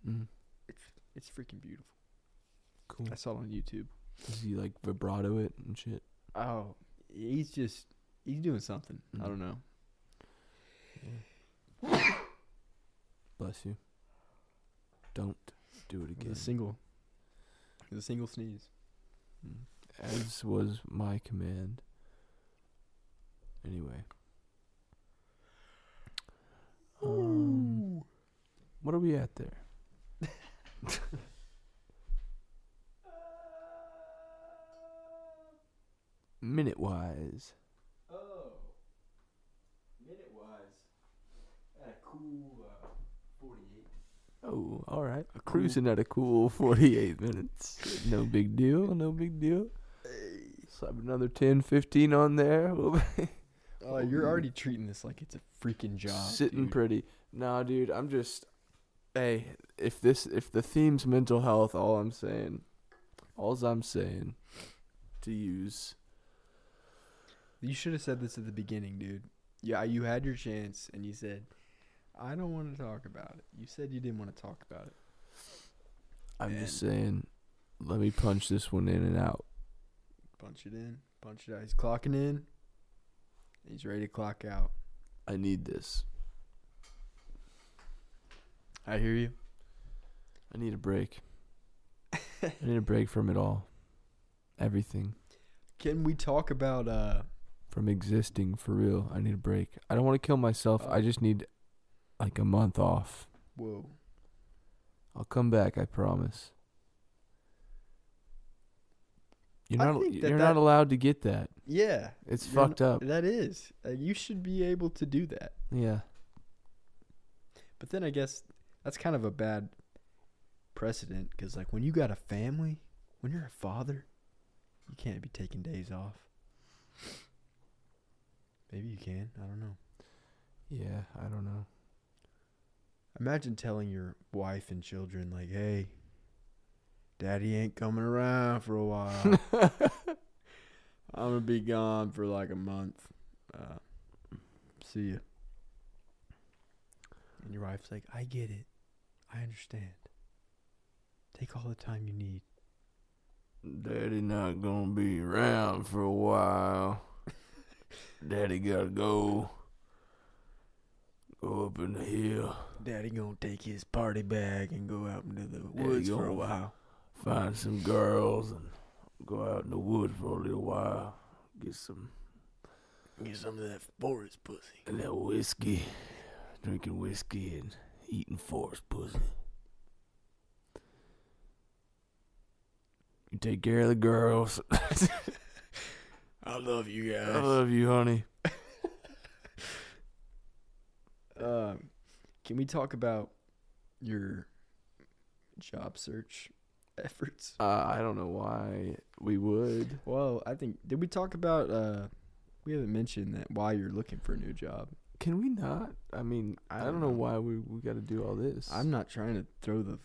[0.06, 0.26] Mm,
[0.68, 0.82] it's
[1.16, 1.84] it's freaking beautiful.
[2.88, 3.08] cool.
[3.12, 3.86] I saw it on YouTube.
[4.26, 6.02] Does he like vibrato it and shit?
[6.34, 6.74] Oh,
[7.12, 7.86] he's just
[8.24, 9.00] he's doing something.
[9.14, 9.26] I Mhm.
[9.26, 9.58] don't know.
[13.38, 13.76] Bless you.
[15.14, 15.36] Don't
[15.88, 16.30] do it It again.
[16.30, 16.78] was a single.
[17.90, 18.68] It was a single sneeze.
[19.46, 19.64] Mm.
[20.02, 21.80] As was my command.
[23.66, 24.04] Anyway.
[27.02, 28.02] Um,
[28.82, 29.62] what are we at there?
[36.42, 37.54] minute wise.
[38.12, 38.52] Oh.
[40.06, 40.76] Minute wise.
[41.82, 42.67] At a cool uh, 48.
[44.44, 45.26] Oh, all right.
[45.44, 48.04] Cruising at a cool 48 minutes.
[48.06, 48.94] No big deal.
[48.94, 49.66] No big deal.
[50.68, 52.74] Slap another 10, 15 on there.
[53.86, 56.26] Oh, you're already treating this like it's a freaking job.
[56.26, 56.72] sitting dude.
[56.72, 57.04] pretty.
[57.32, 57.90] Nah, dude.
[57.90, 58.44] I'm just.
[59.14, 59.46] Hey,
[59.78, 62.62] if this, if the theme's mental health, all I'm saying,
[63.36, 64.34] all's I'm saying,
[65.22, 65.94] to use.
[67.62, 69.22] You should have said this at the beginning, dude.
[69.62, 71.46] Yeah, you had your chance and you said,
[72.20, 73.44] I don't want to talk about it.
[73.58, 74.94] You said you didn't want to talk about it.
[76.40, 77.26] I'm just saying,
[77.80, 79.44] let me punch this one in and out.
[80.38, 81.62] Punch it in, punch it out.
[81.62, 82.44] He's clocking in.
[83.68, 84.70] He's ready to clock out.
[85.26, 86.04] I need this.
[88.86, 89.30] I hear you.
[90.54, 91.18] I need a break.
[92.42, 93.66] I need a break from it all.
[94.58, 95.14] Everything.
[95.78, 97.22] Can we talk about uh
[97.68, 99.10] From existing for real.
[99.14, 99.68] I need a break.
[99.90, 100.86] I don't want to kill myself.
[100.88, 101.02] I Oh.
[101.02, 101.46] just need
[102.20, 103.26] like a month off.
[103.56, 103.88] whoa.
[105.16, 106.52] I'll come back, I promise.
[109.68, 111.50] You're I not think that you're that- not allowed to get that.
[111.66, 112.10] Yeah.
[112.26, 113.00] It's you're fucked n- up.
[113.02, 113.72] That is.
[113.84, 115.52] Uh, you should be able to do that.
[115.72, 116.00] Yeah.
[117.78, 118.42] But then I guess
[118.84, 119.68] that's kind of a bad
[120.74, 122.78] precedent because, like, when you got a family,
[123.20, 124.06] when you're a father,
[124.88, 126.14] you can't be taking days off.
[128.72, 129.30] Maybe you can.
[129.42, 129.76] I don't know.
[130.70, 131.66] Yeah, I don't know.
[133.20, 135.88] Imagine telling your wife and children, like, hey,
[137.18, 139.40] daddy ain't coming around for a while.
[141.14, 143.00] I'm going to be gone for like a month.
[143.52, 143.78] Uh,
[144.84, 145.20] see you.
[147.42, 148.66] And your wife's like, I get it.
[149.34, 149.90] I understand.
[151.38, 152.42] Take all the time you need.
[153.82, 157.02] Daddy not gonna be around for a while.
[158.26, 159.50] Daddy gotta go.
[161.40, 162.56] Go up in the hill.
[162.82, 166.72] Daddy gonna take his party bag and go out into the woods for a while.
[167.24, 168.62] Find some girls and
[169.24, 171.14] go out in the woods for a little while.
[171.62, 172.10] Get some
[173.22, 174.82] Get some of that forest pussy.
[174.86, 175.82] And that whiskey.
[176.62, 177.74] Drinking whiskey and
[178.08, 179.18] eating forest pussy.
[183.30, 184.60] You take care of the girls.
[186.44, 187.28] I love you guys.
[187.36, 188.24] I love you, honey.
[191.42, 191.90] Um,
[192.44, 193.30] can we talk about
[194.00, 194.46] your
[195.58, 196.50] job search
[197.02, 197.54] efforts?
[197.60, 199.98] Uh, I don't know why we would.
[200.04, 201.70] Well, I think did we talk about?
[201.70, 202.08] Uh,
[202.64, 204.88] we haven't mentioned that why you're looking for a new job.
[205.20, 205.90] Can we not?
[206.12, 208.70] I mean, I, don't know why we we got to do all this.
[208.72, 209.98] I'm not trying to throw the,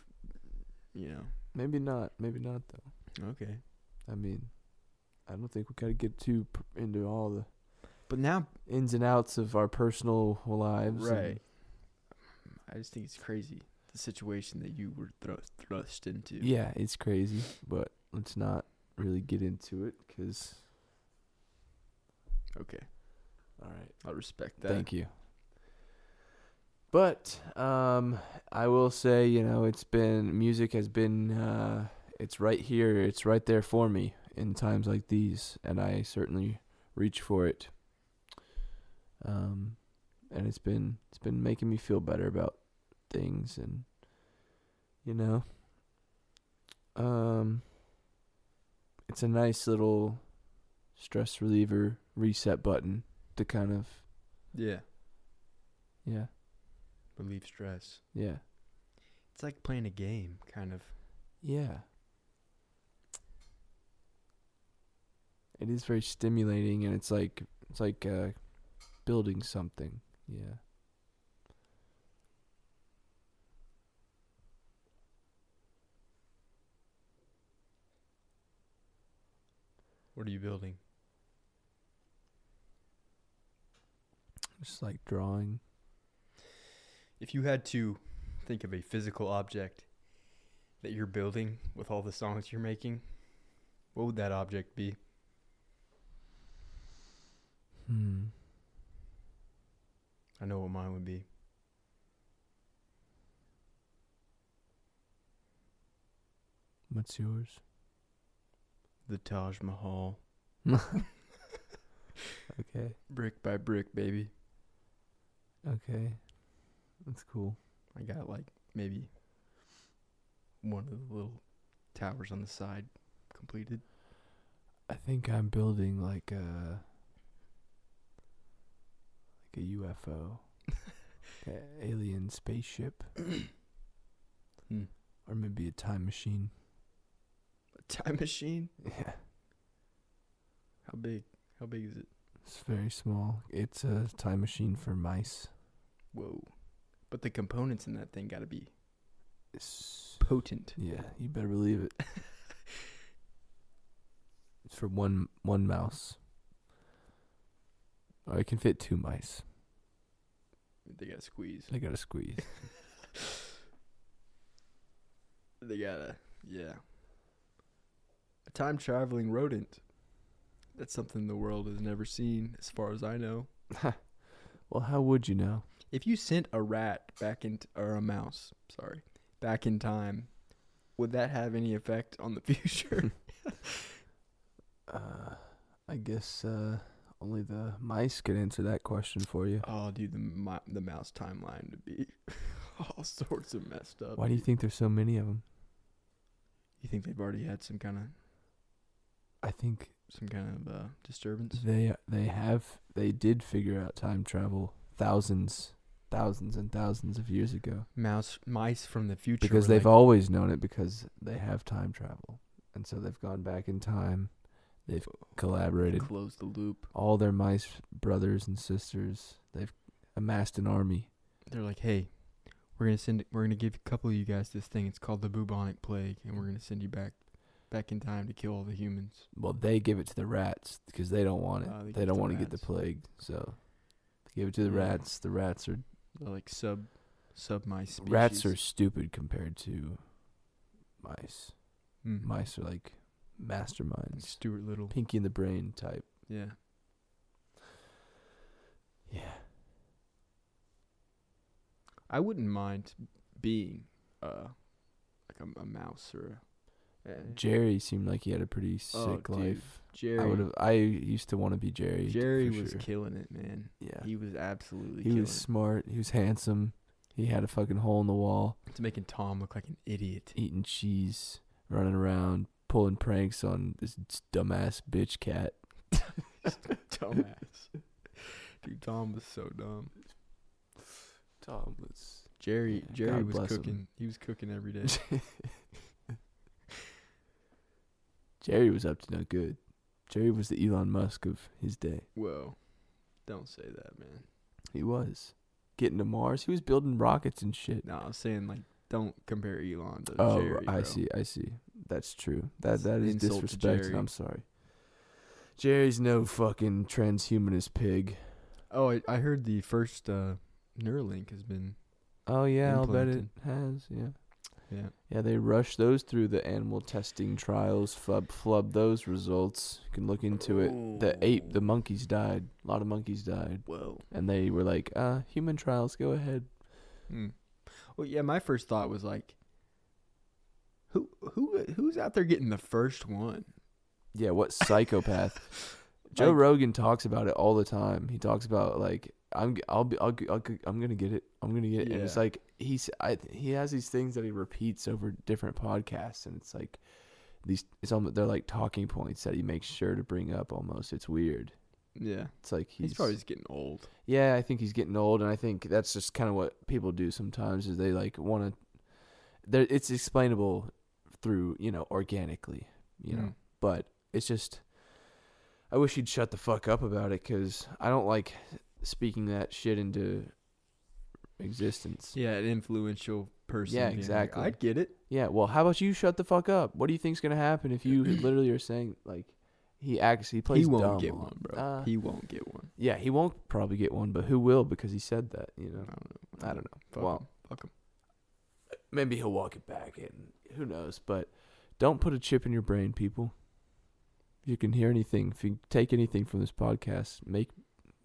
[0.93, 1.21] you know.
[1.53, 2.13] maybe not.
[2.17, 3.27] Maybe not though.
[3.29, 3.57] Okay,
[4.11, 4.47] I mean,
[5.29, 7.45] I don't think we got to get too p- into all the
[8.13, 11.09] but now, ins and outs of our personal lives.
[11.09, 11.41] right?
[12.71, 16.35] I just think it's crazy the situation that you were thrust thrust into.
[16.35, 18.65] Yeah, it's crazy, but let's not
[18.97, 20.53] really get into it because.
[22.61, 22.85] Okay,
[23.63, 23.89] All right.
[24.05, 24.67] I respect that.
[24.67, 25.07] Thank you.
[26.91, 28.19] But um,
[28.51, 31.87] I will say, you know, it's been music has been uh,
[32.19, 36.61] it's right here, it's right there for me in times like these, and I certainly
[36.93, 37.69] reach for it.
[39.25, 39.77] Um,
[40.31, 42.55] and it's been it's been making me feel better about
[43.09, 43.83] things, and
[45.05, 45.43] you know,
[46.95, 47.61] um,
[49.09, 50.19] it's a nice little
[50.95, 53.03] stress reliever reset button
[53.35, 53.87] to kind of
[54.53, 54.79] Yeah,
[56.05, 56.25] yeah
[57.17, 57.99] relieve stress.
[58.13, 58.37] yeah
[59.33, 60.81] It's like playing a game, kind of.
[61.41, 61.79] Yeah.
[65.59, 68.29] It is very stimulating and it's like it's like uh
[69.05, 70.01] building something.
[70.27, 70.55] Yeah.
[80.13, 80.75] What are you building?
[84.61, 85.59] Just like drawing.
[87.19, 87.97] If you had to
[88.45, 89.83] think of a physical object
[90.81, 93.01] that you're building with all the songs you're making,
[93.93, 94.95] what would that object be?
[97.87, 98.25] Hmm.
[100.43, 101.23] I know what mine would be.
[106.91, 107.47] What's yours?
[109.07, 110.19] The Taj Mahal.
[112.59, 112.89] Okay.
[113.09, 114.29] Brick by brick, baby.
[115.67, 116.11] Okay.
[117.07, 117.57] That's cool.
[117.97, 119.07] I got like maybe
[120.61, 121.41] one of the little
[121.95, 122.85] towers on the side
[123.35, 123.81] completed.
[124.87, 126.83] I think I'm building like a
[129.57, 130.39] a UFO,
[131.47, 131.51] a
[131.81, 133.03] alien spaceship,
[134.69, 134.83] Hmm.
[135.27, 136.49] or maybe a time machine.
[137.77, 138.69] A time machine?
[138.85, 139.11] Yeah,
[140.87, 141.23] How big?
[141.59, 142.07] How big is it?
[142.45, 143.41] it's very small.
[143.49, 145.47] It's a time machine for mice.
[146.13, 146.41] Whoa.
[147.09, 148.67] But the components in that thing got to be
[149.53, 150.73] It's, potent.
[150.77, 151.93] yeah, you better believe it.
[154.65, 156.15] it's for one one mouse.
[158.31, 159.43] It can fit two mice.
[160.97, 161.65] They got to squeeze.
[161.71, 162.37] They gotta squeeze.
[165.67, 166.15] They got to,
[166.49, 166.73] yeah.
[168.47, 169.79] A time traveling rodent.
[170.75, 173.47] That's something the world has never seen, as far as I know.
[174.69, 175.63] well, how would you know?
[175.91, 179.03] If you sent a rat back in, or a mouse, sorry,
[179.39, 180.27] back in time,
[180.97, 183.11] would that have any effect on the future?
[184.91, 185.35] Uh,
[185.87, 186.79] I guess uh,
[187.23, 189.61] only the mice could answer that question for you.
[189.67, 192.05] oh, dude, the mi- the mouse timeline to be
[192.79, 194.17] all sorts of messed up.
[194.17, 195.43] Why do you think there's so many of them?
[196.81, 198.03] You think they've already had some kind of
[199.41, 201.59] I think some kind of uh, disturbance?
[201.63, 202.63] they they have
[202.93, 205.73] they did figure out time travel thousands,
[206.11, 209.93] thousands and thousands of years ago Mouse mice from the future because were they've like,
[209.93, 212.39] always known it because they have time travel,
[212.75, 214.29] and so they've gone back in time.
[214.87, 215.07] They've
[215.37, 216.01] collaborated.
[216.01, 216.85] close the loop.
[216.93, 219.35] All their mice brothers and sisters.
[219.53, 219.71] They've
[220.15, 221.09] amassed an army.
[221.51, 222.09] They're like, hey,
[222.77, 224.85] we're gonna send we're gonna give a couple of you guys this thing.
[224.87, 227.13] It's called the bubonic plague, and we're gonna send you back
[227.69, 229.27] back in time to kill all the humans.
[229.35, 231.71] Well, they give it to the rats because they don't want it.
[231.73, 233.53] Oh, they they don't want to get the plague, so
[234.25, 234.85] they give it to the Yeah.
[234.89, 235.17] rats.
[235.19, 235.79] The rats are
[236.19, 236.85] They're like sub
[237.35, 237.93] sub mice.
[237.95, 238.11] Species.
[238.11, 239.97] rats are stupid compared to
[241.01, 241.51] mice.
[242.05, 242.23] Mm.
[242.25, 242.91] Mice are like
[243.43, 244.87] masterminds, Stuart Little.
[244.87, 246.05] Pinky and the Brain type.
[246.29, 246.45] Yeah.
[249.11, 249.21] Yeah,
[252.09, 252.93] I wouldn't mind
[253.39, 253.83] being
[254.23, 254.47] uh
[255.29, 256.39] like a, a mouse or
[257.05, 259.81] a, Jerry seemed like he had a pretty sick Oh, dude, life.
[259.93, 260.19] Jerry.
[260.19, 260.51] I would have.
[260.57, 262.07] I used to want to be Jerry.
[262.07, 262.79] Jerry was sure.
[262.79, 263.69] killing it, man.
[263.79, 264.03] yeah.
[264.03, 265.85] He was absolutely He was smart.
[265.87, 266.73] He was handsome.
[267.15, 268.57] He had a fucking hole in the wall.
[268.65, 270.31] It's making Tom look like an idiot.
[270.35, 273.95] eating cheese, running around, pulling pranks on this
[274.33, 275.53] dumbass bitch cat.
[276.89, 277.69] Dumbass.
[278.65, 279.91] Dude, Tom was so dumb.
[281.45, 282.21] Tom was.
[282.39, 283.57] Jerry Yeah, Jerry God was bless him.
[283.57, 283.87] cooking.
[283.99, 284.87] He was cooking every day.
[288.41, 289.57] Jerry was up to no good.
[290.09, 292.01] Jerry was the Elon Musk of his day.
[292.15, 292.55] Whoa.
[293.27, 294.23] Don't say that, man.
[294.73, 295.35] He was
[295.77, 296.41] getting to Mars.
[296.45, 297.85] He was building rockets and shit.
[297.85, 298.63] No, I was saying like
[298.93, 300.67] don't compare Elon to Oh, Jerry.
[300.67, 300.83] I bro.
[300.83, 301.07] see.
[301.13, 301.49] I see.
[301.89, 302.49] That's true.
[302.61, 303.95] That It's that an is insult to disrespect.
[303.95, 304.41] I'm sorry.
[305.57, 308.17] Jerry's no fucking transhumanist pig.
[308.71, 310.35] Oh, I, I heard the first uh,
[310.79, 311.75] Neuralink has been
[312.27, 313.85] Oh yeah, I'll bet it has.
[313.89, 314.07] Yeah.
[314.71, 314.87] yeah.
[315.09, 319.79] Yeah, they rushed those through the animal testing trials, flub flub those results.
[319.85, 320.71] You can look into it.
[320.99, 322.45] The ape, the monkeys died.
[322.63, 323.61] A lot of monkeys died.
[323.65, 323.99] Whoa.
[324.11, 326.45] And they were like, uh, human trials, go ahead.
[327.11, 327.27] Hmm.
[327.97, 328.21] Well, yeah.
[328.21, 329.35] My first thought was like,
[330.89, 333.45] who who who's out there getting the first one?
[334.15, 335.79] Yeah, what psychopath?
[336.13, 338.07] Joe Like- Rogan talks about it all the time.
[338.09, 341.23] He talks about like I'm I'll be I'll, I'll I'm gonna get it.
[341.41, 341.91] I'm gonna get it.
[341.91, 346.25] And it's like he's I he has these things that he repeats over different podcasts,
[346.27, 346.77] and it's like
[347.45, 350.53] these it's almost they're like talking points that he makes sure to bring up.
[350.53, 351.51] Almost it's weird.
[351.95, 352.25] Yeah.
[352.39, 353.87] It's like He's, he's, probably just getting old.
[354.05, 354.35] yeah.
[354.35, 357.11] I think he's getting old, and I think that's just kind of what people do
[357.11, 358.55] sometimes is they like want
[359.51, 359.73] to.
[359.73, 360.69] It's explainable
[361.21, 362.67] through you know organically,
[363.03, 363.33] you know Mm.
[363.61, 364.61] but it's just
[365.71, 368.33] I wish he'd shut the fuck up about it because I don't like
[368.83, 370.25] speaking that shit into
[371.39, 372.13] existence.
[372.15, 373.77] Yeah, an influential person.
[373.77, 374.43] Yeah, like, exactly.
[374.43, 374.91] I'd get it.
[375.09, 376.75] Yeah, well, how about you shut the fuck up?
[376.75, 379.25] What do you think's gonna happen if you literally are saying like
[379.83, 381.59] he acts he plays he won't dumb get on- one, bro.
[381.61, 382.69] Uh, he won't get one.
[382.77, 385.69] yeah, he won't probably get one, but who will because he said that, you I
[385.71, 385.85] know.
[385.85, 386.47] don't know.
[386.49, 386.77] I don't know.
[386.91, 387.27] Fuck well, him.
[387.49, 387.69] Fuck him.
[388.91, 391.27] maybe he'll walk it back and who knows, but
[391.79, 393.33] don't put a chip in your brain, people.
[394.43, 397.49] If you can hear anything, if you take anything from this podcast, make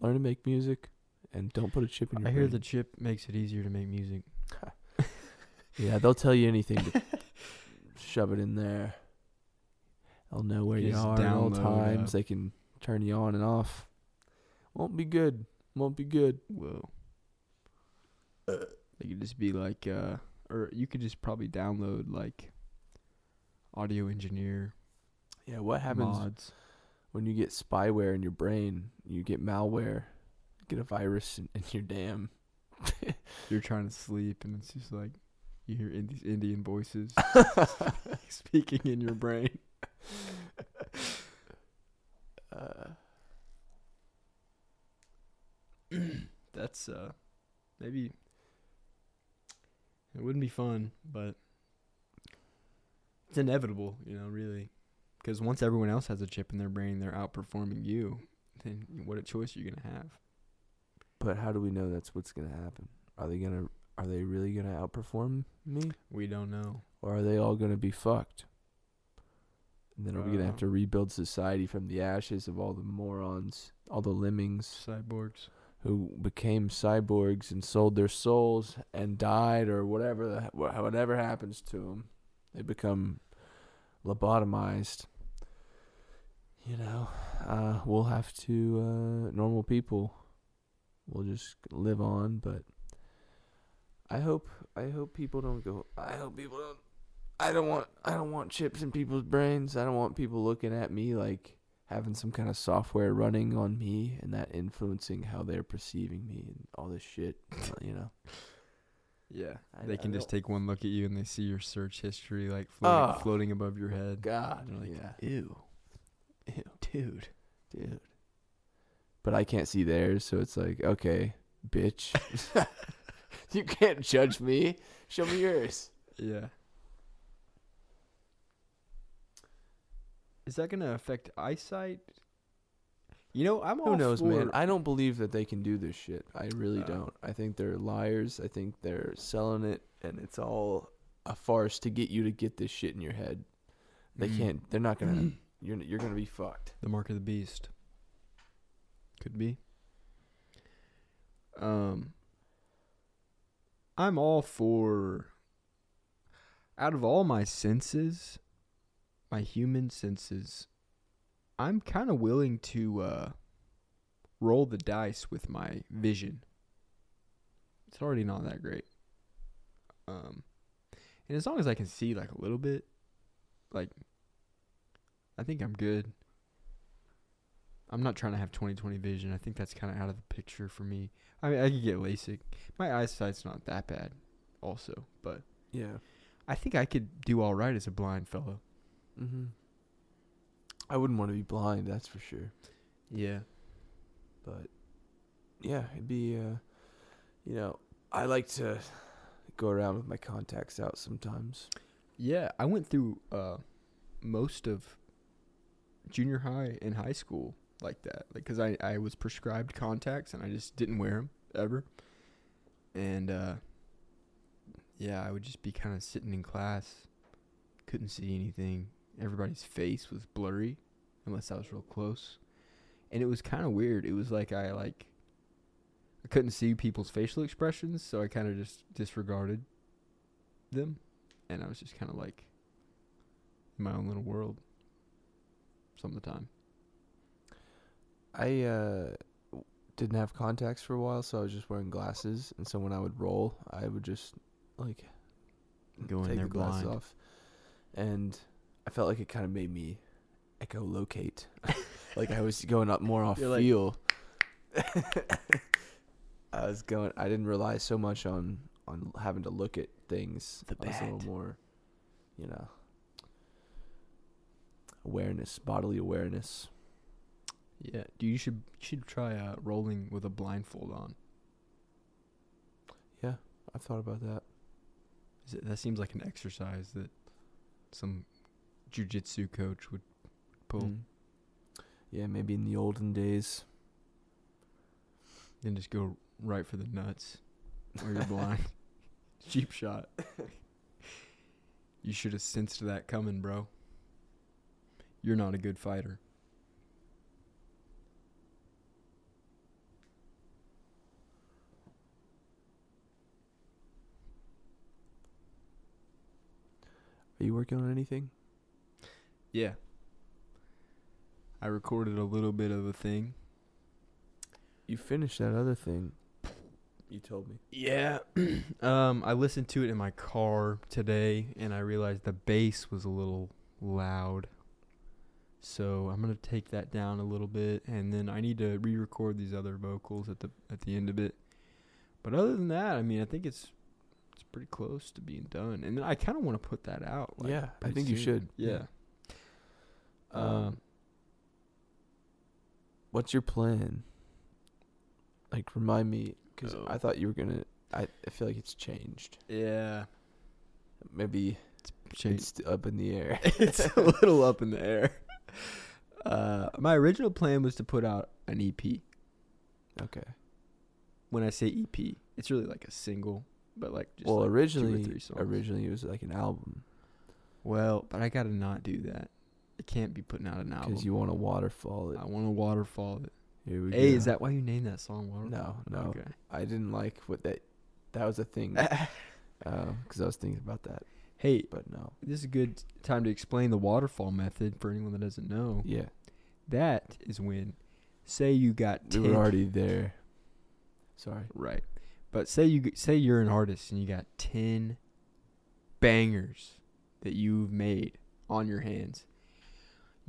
[0.01, 0.89] learn to make music
[1.33, 2.43] and don't put a chip in your I brain.
[2.43, 4.23] hear the chip makes it easier to make music.
[5.77, 7.01] Yeah, they'll tell you anything to
[7.99, 8.95] shove it in there.
[10.31, 12.09] They'll know where you are at all times.
[12.13, 12.51] uh, They can
[12.81, 13.85] turn you on and off.
[14.73, 15.45] Won't be good.
[15.75, 16.39] Won't be good.
[16.47, 16.89] Whoa.
[18.47, 20.17] They could just be like, uh,
[20.49, 22.51] or you could just probably download like
[23.75, 24.73] audio engineer
[25.45, 26.51] Yeah, what happens mods.
[27.11, 30.03] when you get spyware in your brain, you get malware,
[30.67, 32.29] get a virus in, in your damn.
[33.49, 35.11] You're trying to sleep, and it's just like
[35.67, 37.13] you hear these Indian voices
[38.29, 39.59] speaking in your brain.
[42.55, 42.89] Uh,
[46.53, 47.11] That's uh,
[47.79, 48.11] maybe
[50.15, 51.35] it wouldn't be fun, but
[53.29, 54.69] it's inevitable, you know, really.
[55.21, 58.19] Because once everyone else has a chip in their brain, they're outperforming you.
[58.63, 60.09] Then what a choice you're gonna have.
[61.19, 62.87] but how do we know that's what's gonna happen?
[63.17, 63.65] Are they gonna?
[63.97, 66.81] Are they really gonna outperform me, We don't know.
[67.01, 68.45] or are they all gonna be fucked?
[69.99, 72.81] And then are we gonna have to rebuild society from the ashes of all the
[72.81, 75.49] morons, all the lemmings Cyborgs.
[75.79, 81.79] who became cyborgs and sold their souls and died, or whatever the, whatever happens to
[81.79, 82.05] them,
[82.55, 83.19] they become
[84.05, 85.03] lobotomized.
[86.65, 87.09] You know,
[87.45, 90.13] uh, we'll have to uh, normal people.
[91.07, 92.63] We'll just live on, but
[94.09, 94.47] I hope
[94.77, 95.87] I hope people don't go.
[95.97, 96.77] I hope people don't.
[97.39, 99.77] I don't want I don't want chips in people's brains.
[99.77, 103.77] I don't want people looking at me like having some kind of software running on
[103.77, 107.37] me and that influencing how they're perceiving me and all this shit.
[107.81, 108.11] you know.
[109.31, 109.53] Yeah.
[109.79, 111.59] I- they I can just don't- take one look at you and they see your
[111.59, 113.13] search history like floating, Ah.
[113.13, 114.21] floating above your head.
[114.21, 115.55] God, like, yeah, ew,
[116.47, 116.63] Ew.
[116.91, 117.27] dude.
[117.71, 117.99] dude.
[119.23, 121.33] But I can't see theirs, so it's like, okay,
[121.69, 122.13] bitch.
[123.51, 124.77] you can't judge me.
[125.07, 125.89] Show me yours.
[126.17, 126.47] Yeah.
[130.49, 131.99] Is that gonna affect eyesight?
[133.33, 134.49] You know, I'm all Who knows, man?
[134.51, 136.25] I don't believe that they can do this shit.
[136.33, 137.13] I really Uh, don't.
[137.21, 138.39] I think they're liars.
[138.39, 140.89] I think they're selling it, and it's all
[141.27, 143.45] a farce to get you to get this shit in your head.
[144.15, 144.37] They Mm.
[144.37, 144.69] can't.
[144.71, 145.33] They're not gonna.
[145.61, 146.73] You're you're gonna be fucked.
[146.81, 147.69] the mark of the beast.
[149.21, 149.57] Could be.
[151.57, 152.13] Um,
[153.99, 155.27] I'm all for.
[156.75, 158.39] Out of all my senses,
[159.31, 160.67] my human senses,
[161.57, 163.29] I'm kind of willing to uh,
[164.39, 166.43] roll the dice with my vision.
[167.87, 168.85] It's already not that great.
[170.07, 170.43] Um,
[171.27, 172.85] and as long as I can see like a little bit,
[173.71, 173.89] like,
[175.37, 176.11] I think I'm good.
[177.91, 179.33] I'm not trying to have 20/20 vision.
[179.33, 181.11] I think that's kind of out of the picture for me.
[181.41, 182.39] I mean, I could get LASIK.
[182.77, 184.11] My eyesight's not that bad,
[184.61, 185.97] also, but Yeah.
[186.47, 188.59] I think I could do all right as a blind fellow.
[189.21, 189.45] Mm-hmm.
[190.89, 191.87] I wouldn't want to be blind.
[191.87, 192.51] That's for sure.
[193.11, 193.39] Yeah.
[194.45, 194.67] But
[195.61, 196.37] yeah, it'd be.
[196.37, 196.57] Uh,
[197.45, 197.79] you know,
[198.11, 198.79] I like to
[199.57, 201.67] go around with my contacts out sometimes.
[202.17, 203.57] Yeah, I went through uh,
[204.21, 204.95] most of
[206.09, 210.43] junior high and high school like that, like because I I was prescribed contacts and
[210.43, 211.85] I just didn't wear them ever,
[212.93, 213.53] and uh,
[214.97, 217.07] yeah, I would just be kind of sitting in class,
[217.85, 218.87] couldn't see anything.
[219.21, 220.77] Everybody's face was blurry,
[221.25, 222.37] unless I was real close,
[223.11, 224.05] and it was kind of weird.
[224.05, 225.05] It was like I like
[226.23, 229.63] I couldn't see people's facial expressions, so I kind of just disregarded
[230.71, 230.97] them
[231.49, 232.45] and I was just kind of like
[233.77, 234.57] in my own little world
[235.95, 236.47] some of the time.
[238.33, 239.07] I uh,
[239.97, 242.53] didn't have contacts for a while, so I was just wearing glasses.
[242.57, 244.35] And so when I would roll, I would just
[244.77, 245.03] like
[246.07, 246.95] Go in take there the glasses blind.
[246.95, 247.15] off,
[247.95, 248.39] and
[248.89, 249.99] I felt like it kind of made me
[250.61, 251.45] echolocate,
[252.15, 253.95] like I was going up more off You're like- feel.
[256.51, 257.11] I was going.
[257.15, 260.63] I didn't rely so much on on having to look at things.
[260.65, 261.13] The I was a bat.
[261.13, 261.57] little more,
[262.39, 262.67] you know,
[265.05, 266.69] awareness, bodily awareness.
[267.83, 271.13] Yeah, dude, you should you should try uh, rolling with a blindfold on.
[273.23, 273.33] Yeah,
[273.75, 274.41] I've thought about that.
[275.47, 277.11] Is it, that seems like an exercise that
[277.91, 278.25] some
[278.91, 280.01] jujitsu coach would
[280.67, 280.81] pull.
[280.81, 280.97] Mm.
[282.11, 283.63] Yeah, maybe in the olden days.
[285.61, 287.37] Then just go right for the nuts,
[288.03, 288.63] or you're blind.
[289.49, 290.09] Cheap shot.
[292.03, 293.67] you should have sensed that coming, bro.
[295.21, 296.19] You're not a good fighter.
[307.39, 308.29] Are you working on anything?
[309.51, 309.71] Yeah.
[311.61, 313.33] I recorded a little bit of a thing.
[314.87, 316.13] You finished that other thing.
[317.09, 317.55] You told me.
[317.71, 318.19] Yeah.
[318.81, 323.03] um, I listened to it in my car today, and I realized the bass was
[323.03, 323.49] a little
[323.81, 324.47] loud.
[325.61, 329.37] So I'm gonna take that down a little bit, and then I need to re-record
[329.37, 331.35] these other vocals at the at the end of it.
[332.23, 333.71] But other than that, I mean, I think it's
[334.33, 337.03] it's pretty close to being done, and then I kind of want to put that
[337.03, 337.33] out.
[337.37, 338.47] like, Yeah, I pretty think you should.
[338.55, 338.75] Yeah.
[338.75, 338.87] Um,
[340.31, 340.77] Um,
[343.11, 344.03] what's your plan?
[345.51, 346.85] Like, remind me, because Oh.
[346.87, 347.63] I thought you were gonna.
[347.93, 349.37] I, I feel like it's changed.
[349.47, 350.05] yeah.
[351.15, 351.57] Maybe
[352.11, 353.39] it's st- up in the air.
[353.43, 355.11] it's a little up in the air.
[356.25, 358.99] Uh, my original plan was to put out an EP.
[360.01, 360.23] okay.
[361.29, 363.45] When I say EP, it's really like a single,
[363.77, 366.83] but like just well, like originally, originally it was like an album
[367.63, 369.29] Well, but I gotta not do that.
[369.79, 370.89] I can't be putting out an album.
[370.89, 372.17] because you want to waterfall it.
[372.21, 373.31] I want to waterfall it.
[373.65, 374.17] Here we Hey, go.
[374.17, 375.77] is that why you named that song Waterfall?
[375.89, 376.07] No, no.
[376.09, 376.29] Okay.
[376.51, 377.61] I didn't like what that.
[378.13, 378.77] That was a thing.
[379.65, 381.03] Uh, because I was thinking about that,
[381.35, 382.13] hey, but no.
[382.23, 385.81] this is a good time to explain the waterfall method for anyone that doesn't know.
[385.83, 386.05] Yeah,
[386.69, 387.73] That is when,
[388.23, 390.13] say you got we 10 were already there.
[391.17, 391.43] Sorry.
[391.53, 391.83] Right.
[392.31, 394.95] But say you say you're an artist and you got 10
[395.99, 396.77] bangers
[397.21, 398.17] that you've made
[398.49, 399.25] on your hands.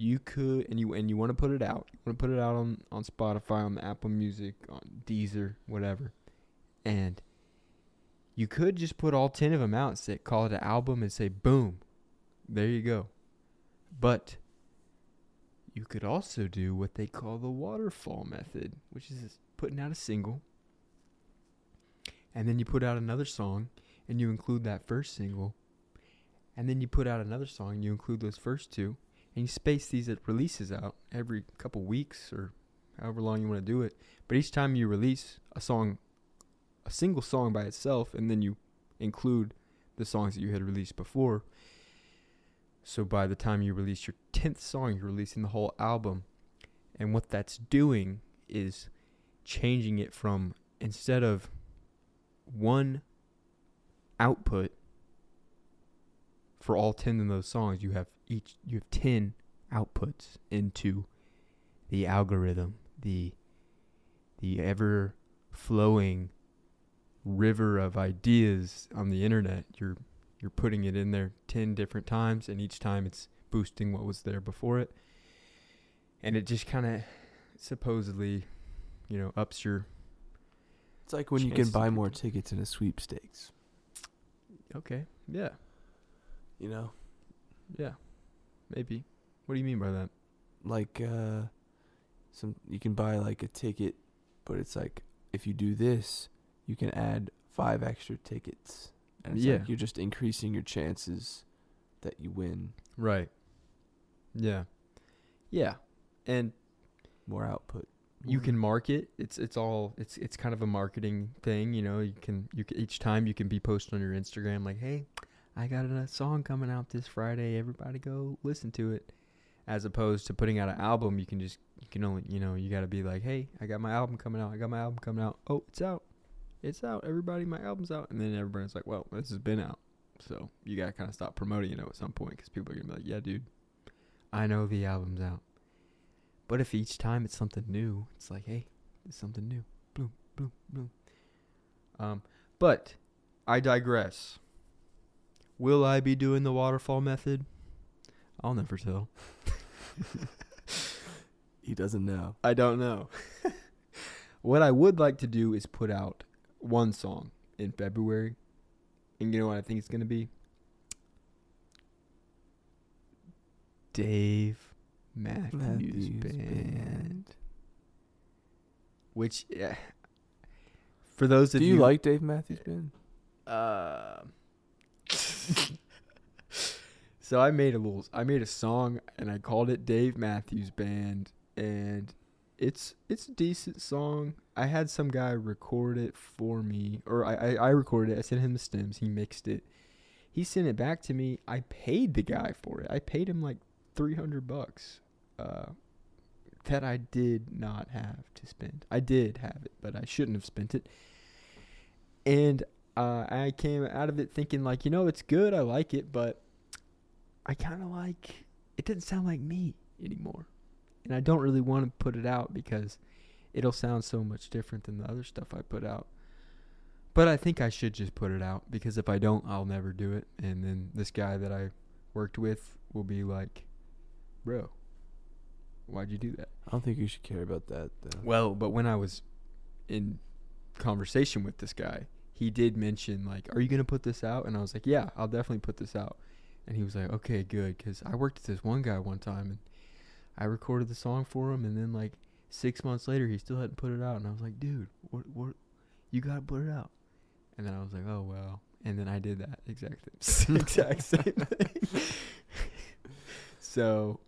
[0.01, 1.87] You could and you and you want to put it out.
[1.93, 6.13] You want to put it out on on Spotify, on Apple Music, on Deezer, whatever.
[6.85, 7.21] And
[8.35, 11.13] you could just put all 10 of them out, say call it an album and
[11.13, 11.81] say boom.
[12.49, 13.09] There you go.
[14.01, 14.37] But
[15.75, 19.95] you could also do what they call the waterfall method, which is putting out a
[19.95, 20.41] single
[22.35, 23.69] and then you put out another song
[24.09, 25.55] and you include that first single
[26.57, 28.97] and then you put out another song and you include those first two
[29.41, 32.53] and you space these uh, releases out every couple weeks or
[33.01, 33.97] however long you want to do it
[34.29, 35.97] but each time you release a song
[36.85, 38.57] a single song by itself and then you
[38.99, 39.55] include
[39.97, 41.43] the songs that you had released before
[42.83, 46.25] so by the time you release your 10th song you're releasing the whole album.
[46.99, 48.91] And what that's doing is
[49.45, 51.51] changing it from instead of
[52.45, 53.03] one
[54.19, 54.73] output
[56.61, 59.35] for all 10 of those songs you have each you have 10
[59.73, 61.05] outputs into
[61.89, 63.33] the algorithm the
[64.39, 65.15] the ever
[65.51, 66.31] flowing
[67.25, 69.65] river of ideas on the internet.
[69.77, 69.97] You're
[70.41, 74.23] you're putting it in there 10 different times and each time it's boosting what was
[74.23, 74.91] there before it.
[76.23, 77.03] And it just kind of
[77.57, 78.45] supposedly
[79.09, 79.87] you know ups your
[81.05, 83.53] It's like when you can buy more tickets in a sweepstakes.
[84.75, 85.51] okay yeah.
[86.59, 86.91] You know,
[87.79, 87.93] Yeah,
[88.75, 89.05] maybe.
[89.47, 90.11] What do you mean by that?
[90.63, 91.41] like uh,
[92.33, 93.95] some you can buy like a ticket,
[94.45, 95.03] but it's like
[95.33, 96.29] if you do this,
[96.67, 98.93] you can add five extra tickets,
[99.25, 99.55] and it's Yeah.
[99.55, 101.45] like you're just increasing your chances
[102.03, 103.31] that you win Right.
[104.35, 104.65] Yeah.
[105.51, 105.75] Yeah.
[106.27, 106.53] And
[107.27, 107.89] more output.
[108.27, 109.09] you can market.
[109.17, 112.01] It's it's all it's it's kind of a marketing thing, you know.
[112.01, 115.07] You can you can, each time you can be posted on your Instagram like, "Hey,
[115.57, 117.59] I got a song coming out this Friday.
[117.59, 119.13] Everybody go listen to it."
[119.67, 122.55] As opposed to putting out an album, you can just you can only, you know,
[122.55, 124.53] you got to be like, "Hey, I got my album coming out.
[124.53, 125.39] I got my album coming out.
[125.49, 126.03] Oh, it's out.
[126.63, 127.05] It's out.
[127.07, 129.79] Everybody, my album's out." And then everybody's like, "Well, this has been out."
[130.19, 132.81] So, you got to kind of stop promoting it at some point cuz people are
[132.81, 133.45] to be like, "Yeah, dude.
[134.33, 135.41] I know the album's out."
[136.51, 138.67] But if each time it's something new, it's like, hey,
[139.07, 139.63] it's something new.
[139.95, 140.91] Boom, boom, boom.
[142.01, 142.23] Um,
[142.59, 142.97] but
[143.47, 144.41] I digress.
[145.61, 147.45] Will I be doing the waterfall method?
[148.43, 149.09] I'll never tell.
[151.71, 152.35] He doesn't know.
[152.43, 153.09] I don't know.
[154.43, 156.25] what I would like to do is put out
[156.59, 158.35] one song in February.
[159.21, 160.31] And you know what I think it's going to be?
[163.93, 164.75] Dave
[165.15, 166.75] Matthews, Matthews Band.
[166.75, 167.25] Band.
[169.13, 169.77] Which, yeah.
[171.15, 171.67] For those of you.
[171.67, 172.91] Do you, you like Dave Matthews Band?
[173.47, 174.23] uh,
[177.21, 180.71] so I made a little I made a song and I called it Dave Matthews
[180.71, 182.15] Band and
[182.59, 184.35] it's it's a decent song.
[184.57, 188.19] I had some guy record it for me or I, I, I recorded it.
[188.19, 189.65] I sent him the stems, he mixed it.
[190.33, 191.39] He sent it back to me.
[191.49, 192.87] I paid the guy for it.
[192.91, 193.59] I paid him like
[193.95, 195.01] 300 bucks.
[195.39, 195.67] Uh
[196.65, 198.85] that I did not have to spend.
[198.91, 200.87] I did have it, but I shouldn't have spent it.
[202.27, 202.63] And
[203.01, 205.55] uh, I came out of it thinking like, you know, it's good.
[205.55, 206.41] I like it, but
[207.47, 208.45] I kind of like
[208.77, 208.85] it.
[208.85, 210.47] Didn't sound like me anymore,
[211.05, 212.99] and I don't really want to put it out because
[213.53, 216.07] it'll sound so much different than the other stuff I put out.
[217.13, 219.93] But I think I should just put it out because if I don't, I'll never
[219.93, 220.27] do it.
[220.41, 221.71] And then this guy that I
[222.15, 223.67] worked with will be like,
[224.45, 224.71] "Bro,
[225.91, 226.49] Why'd you do that?
[226.67, 228.21] I don't think you should care about that though.
[228.23, 229.23] Well, but when I was
[229.89, 230.19] in
[230.79, 232.07] conversation with this guy,
[232.41, 235.11] he did mention like, "Are you gonna put this out?" And I was like, "Yeah,
[235.15, 236.17] I'll definitely put this out."
[236.67, 239.51] And he was like, "Okay, good," because I worked with this one guy one time,
[239.51, 239.59] and
[240.39, 242.15] I recorded the song for him, and then like
[242.49, 245.25] six months later, he still hadn't put it out, and I was like, "Dude, what,
[245.35, 245.55] what,
[246.11, 246.89] you gotta put it out."
[247.59, 250.09] And then I was like, "Oh well," and then I did that exact
[250.49, 251.91] exact same thing.
[253.61, 254.19] so,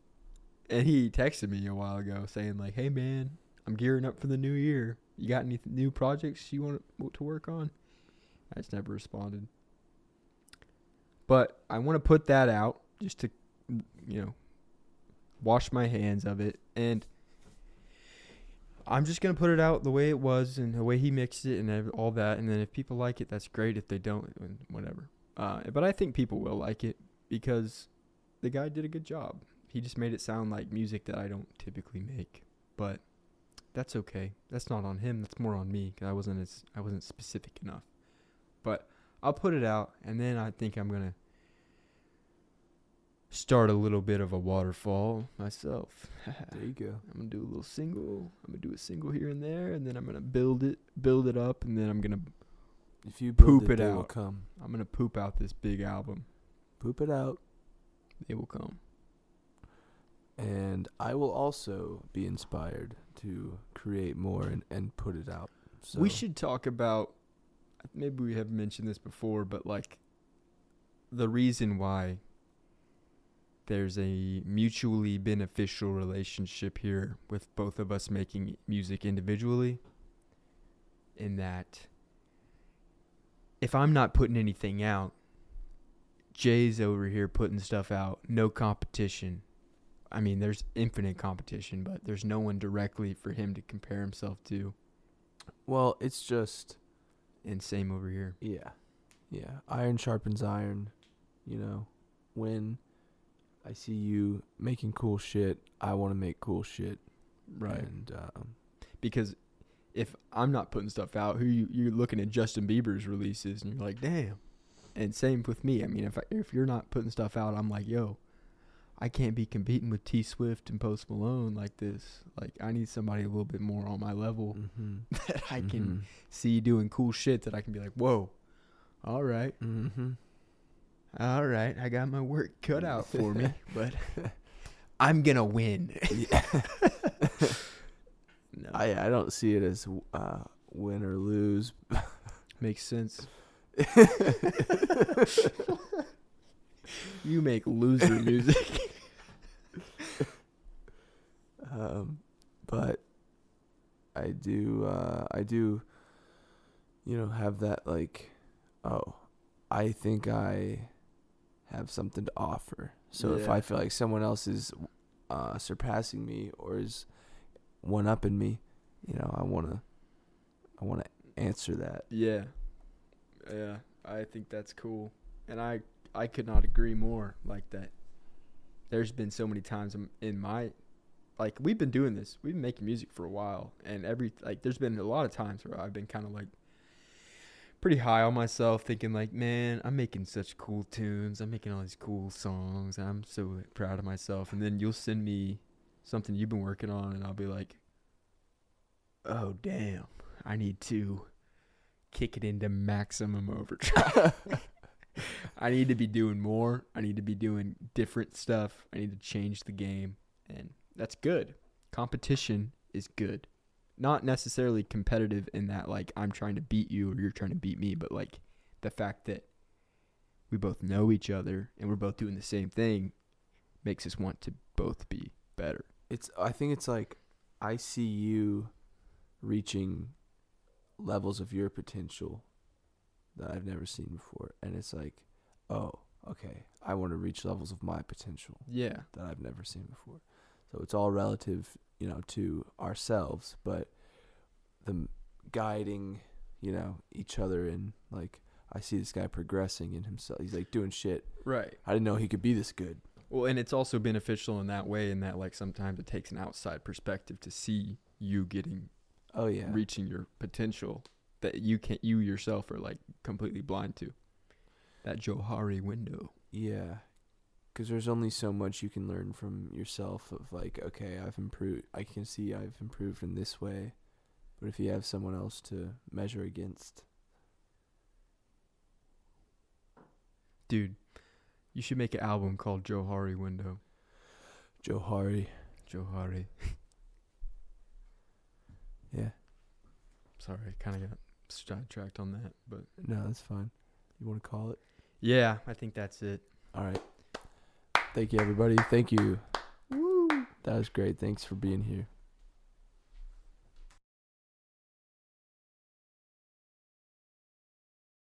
[0.69, 4.27] and he texted me a while ago saying like, "Hey man, I'm gearing up for
[4.27, 4.99] the new year.
[5.17, 6.85] You got any th- new projects you want
[7.15, 7.71] to work on?"
[8.57, 9.47] I just never responded.
[11.27, 13.31] But I want to put that out just to,
[14.07, 14.35] you know,
[15.43, 16.59] wash my hands of it.
[16.77, 17.07] And
[18.87, 21.11] I'm just going to put it out the way it was and the way he
[21.11, 22.39] mixed it and all that.
[22.39, 23.77] And then if people like it, that's great.
[23.77, 24.33] If they don't,
[24.71, 25.09] whatever.
[25.37, 26.97] Uh, but I think people will like it
[27.29, 27.89] because
[28.43, 29.43] the guy did a good job.
[29.69, 32.43] He just made it sound like music that I don't typically make.
[32.77, 33.01] But
[33.73, 34.33] that's okay.
[34.51, 35.23] That's not on him.
[35.23, 37.85] That's more on me because I wasn't as I wasn't specific enough.
[38.63, 38.89] But
[39.23, 41.15] I'll put it out, and then I think I'm gonna
[43.31, 46.07] start a little bit of a waterfall myself.
[46.53, 46.95] There you go.
[47.13, 48.31] I'm gonna do a little single.
[48.47, 51.27] I'm gonna do a single here and there, and then I'm gonna build it, build
[51.27, 52.21] it up, and then I'm gonna
[53.07, 54.09] If you Poop it will out.
[54.09, 54.43] come.
[54.63, 56.25] I'm gonna poop out this big album.
[56.79, 57.39] Poop it out.
[58.29, 58.79] They will come.
[60.39, 65.51] and I will also be inspired to create more and, and put it out.
[65.83, 67.13] So We should talk about
[67.95, 69.99] maybe we have mentioned this before, but like
[71.11, 72.19] the reason why
[73.67, 79.79] there's a mutually beneficial relationship here with both of us making music individually
[81.17, 81.87] in that
[83.61, 85.13] if I'm not putting anything out,
[86.35, 89.43] Jay's over here putting stuff out, no competition.
[90.11, 94.43] I mean, there's infinite competition, but there's no one directly for him to compare himself
[94.45, 94.75] to.
[95.67, 96.77] well, it's just
[97.45, 98.37] And same over here.
[98.41, 98.71] yeah,
[99.31, 99.51] yeah.
[99.69, 100.91] Iron sharpens iron.
[101.47, 101.87] You know,
[102.35, 102.79] when
[103.69, 106.99] I see you making cool shit, I want to make cool shit.
[107.59, 107.79] Right.
[107.79, 108.55] And um,
[109.01, 109.35] Because
[109.95, 113.73] if I'm not putting stuff out, who you, you're looking at Justin Bieber's releases and
[113.73, 114.39] you're like, damn.
[114.95, 115.83] And same with me.
[115.83, 118.19] I mean, if I, if you're not putting stuff out, I'm like, yo,
[119.03, 122.21] I can't be competing with T Swift and Post Malone like this.
[122.41, 125.85] Like, I need somebody a little bit more on my level mhm, that I can
[125.85, 126.01] mhm,
[126.31, 128.31] see doing cool shit that I can be like, whoa,
[129.05, 130.17] all right, mhm.
[131.19, 133.93] all right, I got my work cut out for me, but
[135.01, 135.99] I'm gonna win.
[138.57, 140.39] No, I I don't see it as uh,
[140.73, 141.73] win or lose.
[142.61, 143.27] makes sense.
[147.25, 148.92] You make loser music.
[151.73, 152.19] Um,
[152.67, 153.01] but
[154.15, 155.83] I do uh, I do
[157.05, 158.31] you know have that like
[158.85, 159.15] oh
[159.71, 160.89] I think I
[161.67, 162.93] have something to offer.
[163.11, 164.73] So if I feel like someone else is
[165.31, 167.07] uh, surpassing me or is
[167.81, 168.61] one up in me,
[169.07, 169.83] you know, I wanna
[170.81, 171.05] I wanna
[171.39, 172.05] answer that.
[172.11, 172.45] Yeah.
[173.51, 175.13] Yeah, I think that's cool.
[175.49, 175.81] And I
[176.15, 177.89] I could not agree more like that.
[178.91, 180.71] There's been so many times in- in my
[181.43, 182.39] like we've been doing this.
[182.43, 185.33] We've been making music for a while and every like there's been a lot of
[185.33, 186.47] times where I've been kind of like
[187.81, 191.41] pretty high on myself thinking like, "Man, I'm making such cool tunes.
[191.41, 192.97] I'm making all these cool songs.
[192.97, 195.59] I'm so proud of myself." And then you'll send me
[196.05, 197.79] something you've been working on and I'll be like,
[199.25, 200.07] "Oh, damn.
[200.45, 201.23] I need to
[202.13, 204.35] kick it into maximum overdrive.
[205.59, 206.85] I need to be doing more.
[206.95, 208.87] I need to be doing different stuff.
[208.95, 210.17] I need to change the game.
[210.49, 211.55] And that's good.
[211.91, 213.47] Competition is good.
[213.99, 217.57] Not necessarily competitive in that, like, I'm trying to beat you or you're trying to
[217.57, 218.41] beat me, but like
[218.81, 219.45] the fact that
[220.51, 223.13] we both know each other and we're both doing the same thing
[223.85, 225.85] makes us want to both be better.
[226.11, 227.17] It's I think it's like
[227.61, 228.69] I see you
[229.41, 230.09] reaching
[230.99, 232.45] levels of your potential
[233.37, 235.15] that I've never seen before and it's like
[235.71, 235.91] oh
[236.29, 238.99] okay I want to reach levels of my potential Yeah.
[239.15, 240.21] that I've never seen before
[240.73, 243.89] so it's all relative you know to ourselves but
[244.87, 245.07] the
[245.53, 246.21] guiding
[246.61, 248.41] you know each other and like
[248.73, 251.75] I see this guy progressing in himself he's like doing shit Right.
[251.87, 253.01] I didn't know he could be this good
[253.31, 256.39] Well, and it's also beneficial in that way, in that like sometimes it takes an
[256.39, 258.89] outside perspective to see you getting
[259.35, 261.05] oh yeah reaching your potential
[261.41, 264.13] that you can't you yourself are like completely blind to.
[265.05, 266.31] That Johari window.
[266.53, 266.99] Yeah.
[267.73, 271.85] Because there's only so much you can learn from yourself of like okay i've improved
[271.95, 273.95] i can see i've improved in this way
[274.61, 277.03] but if you have someone else to measure against
[280.69, 280.95] Dude,
[281.75, 283.79] you should make an album called Johari Window.
[284.83, 285.47] johari
[285.93, 286.47] Johari.
[289.13, 289.31] yeah
[290.39, 291.19] Sorry, I kind of got
[291.51, 293.71] sidetracked on that, but no that's fine
[294.21, 294.79] you want to call it
[295.21, 296.41] yeah, I think that's it.
[296.75, 297.01] all right
[298.15, 298.77] thank you everybody.
[298.91, 299.39] Thank you.
[300.65, 301.19] That was great.
[301.19, 302.07] Thanks for being here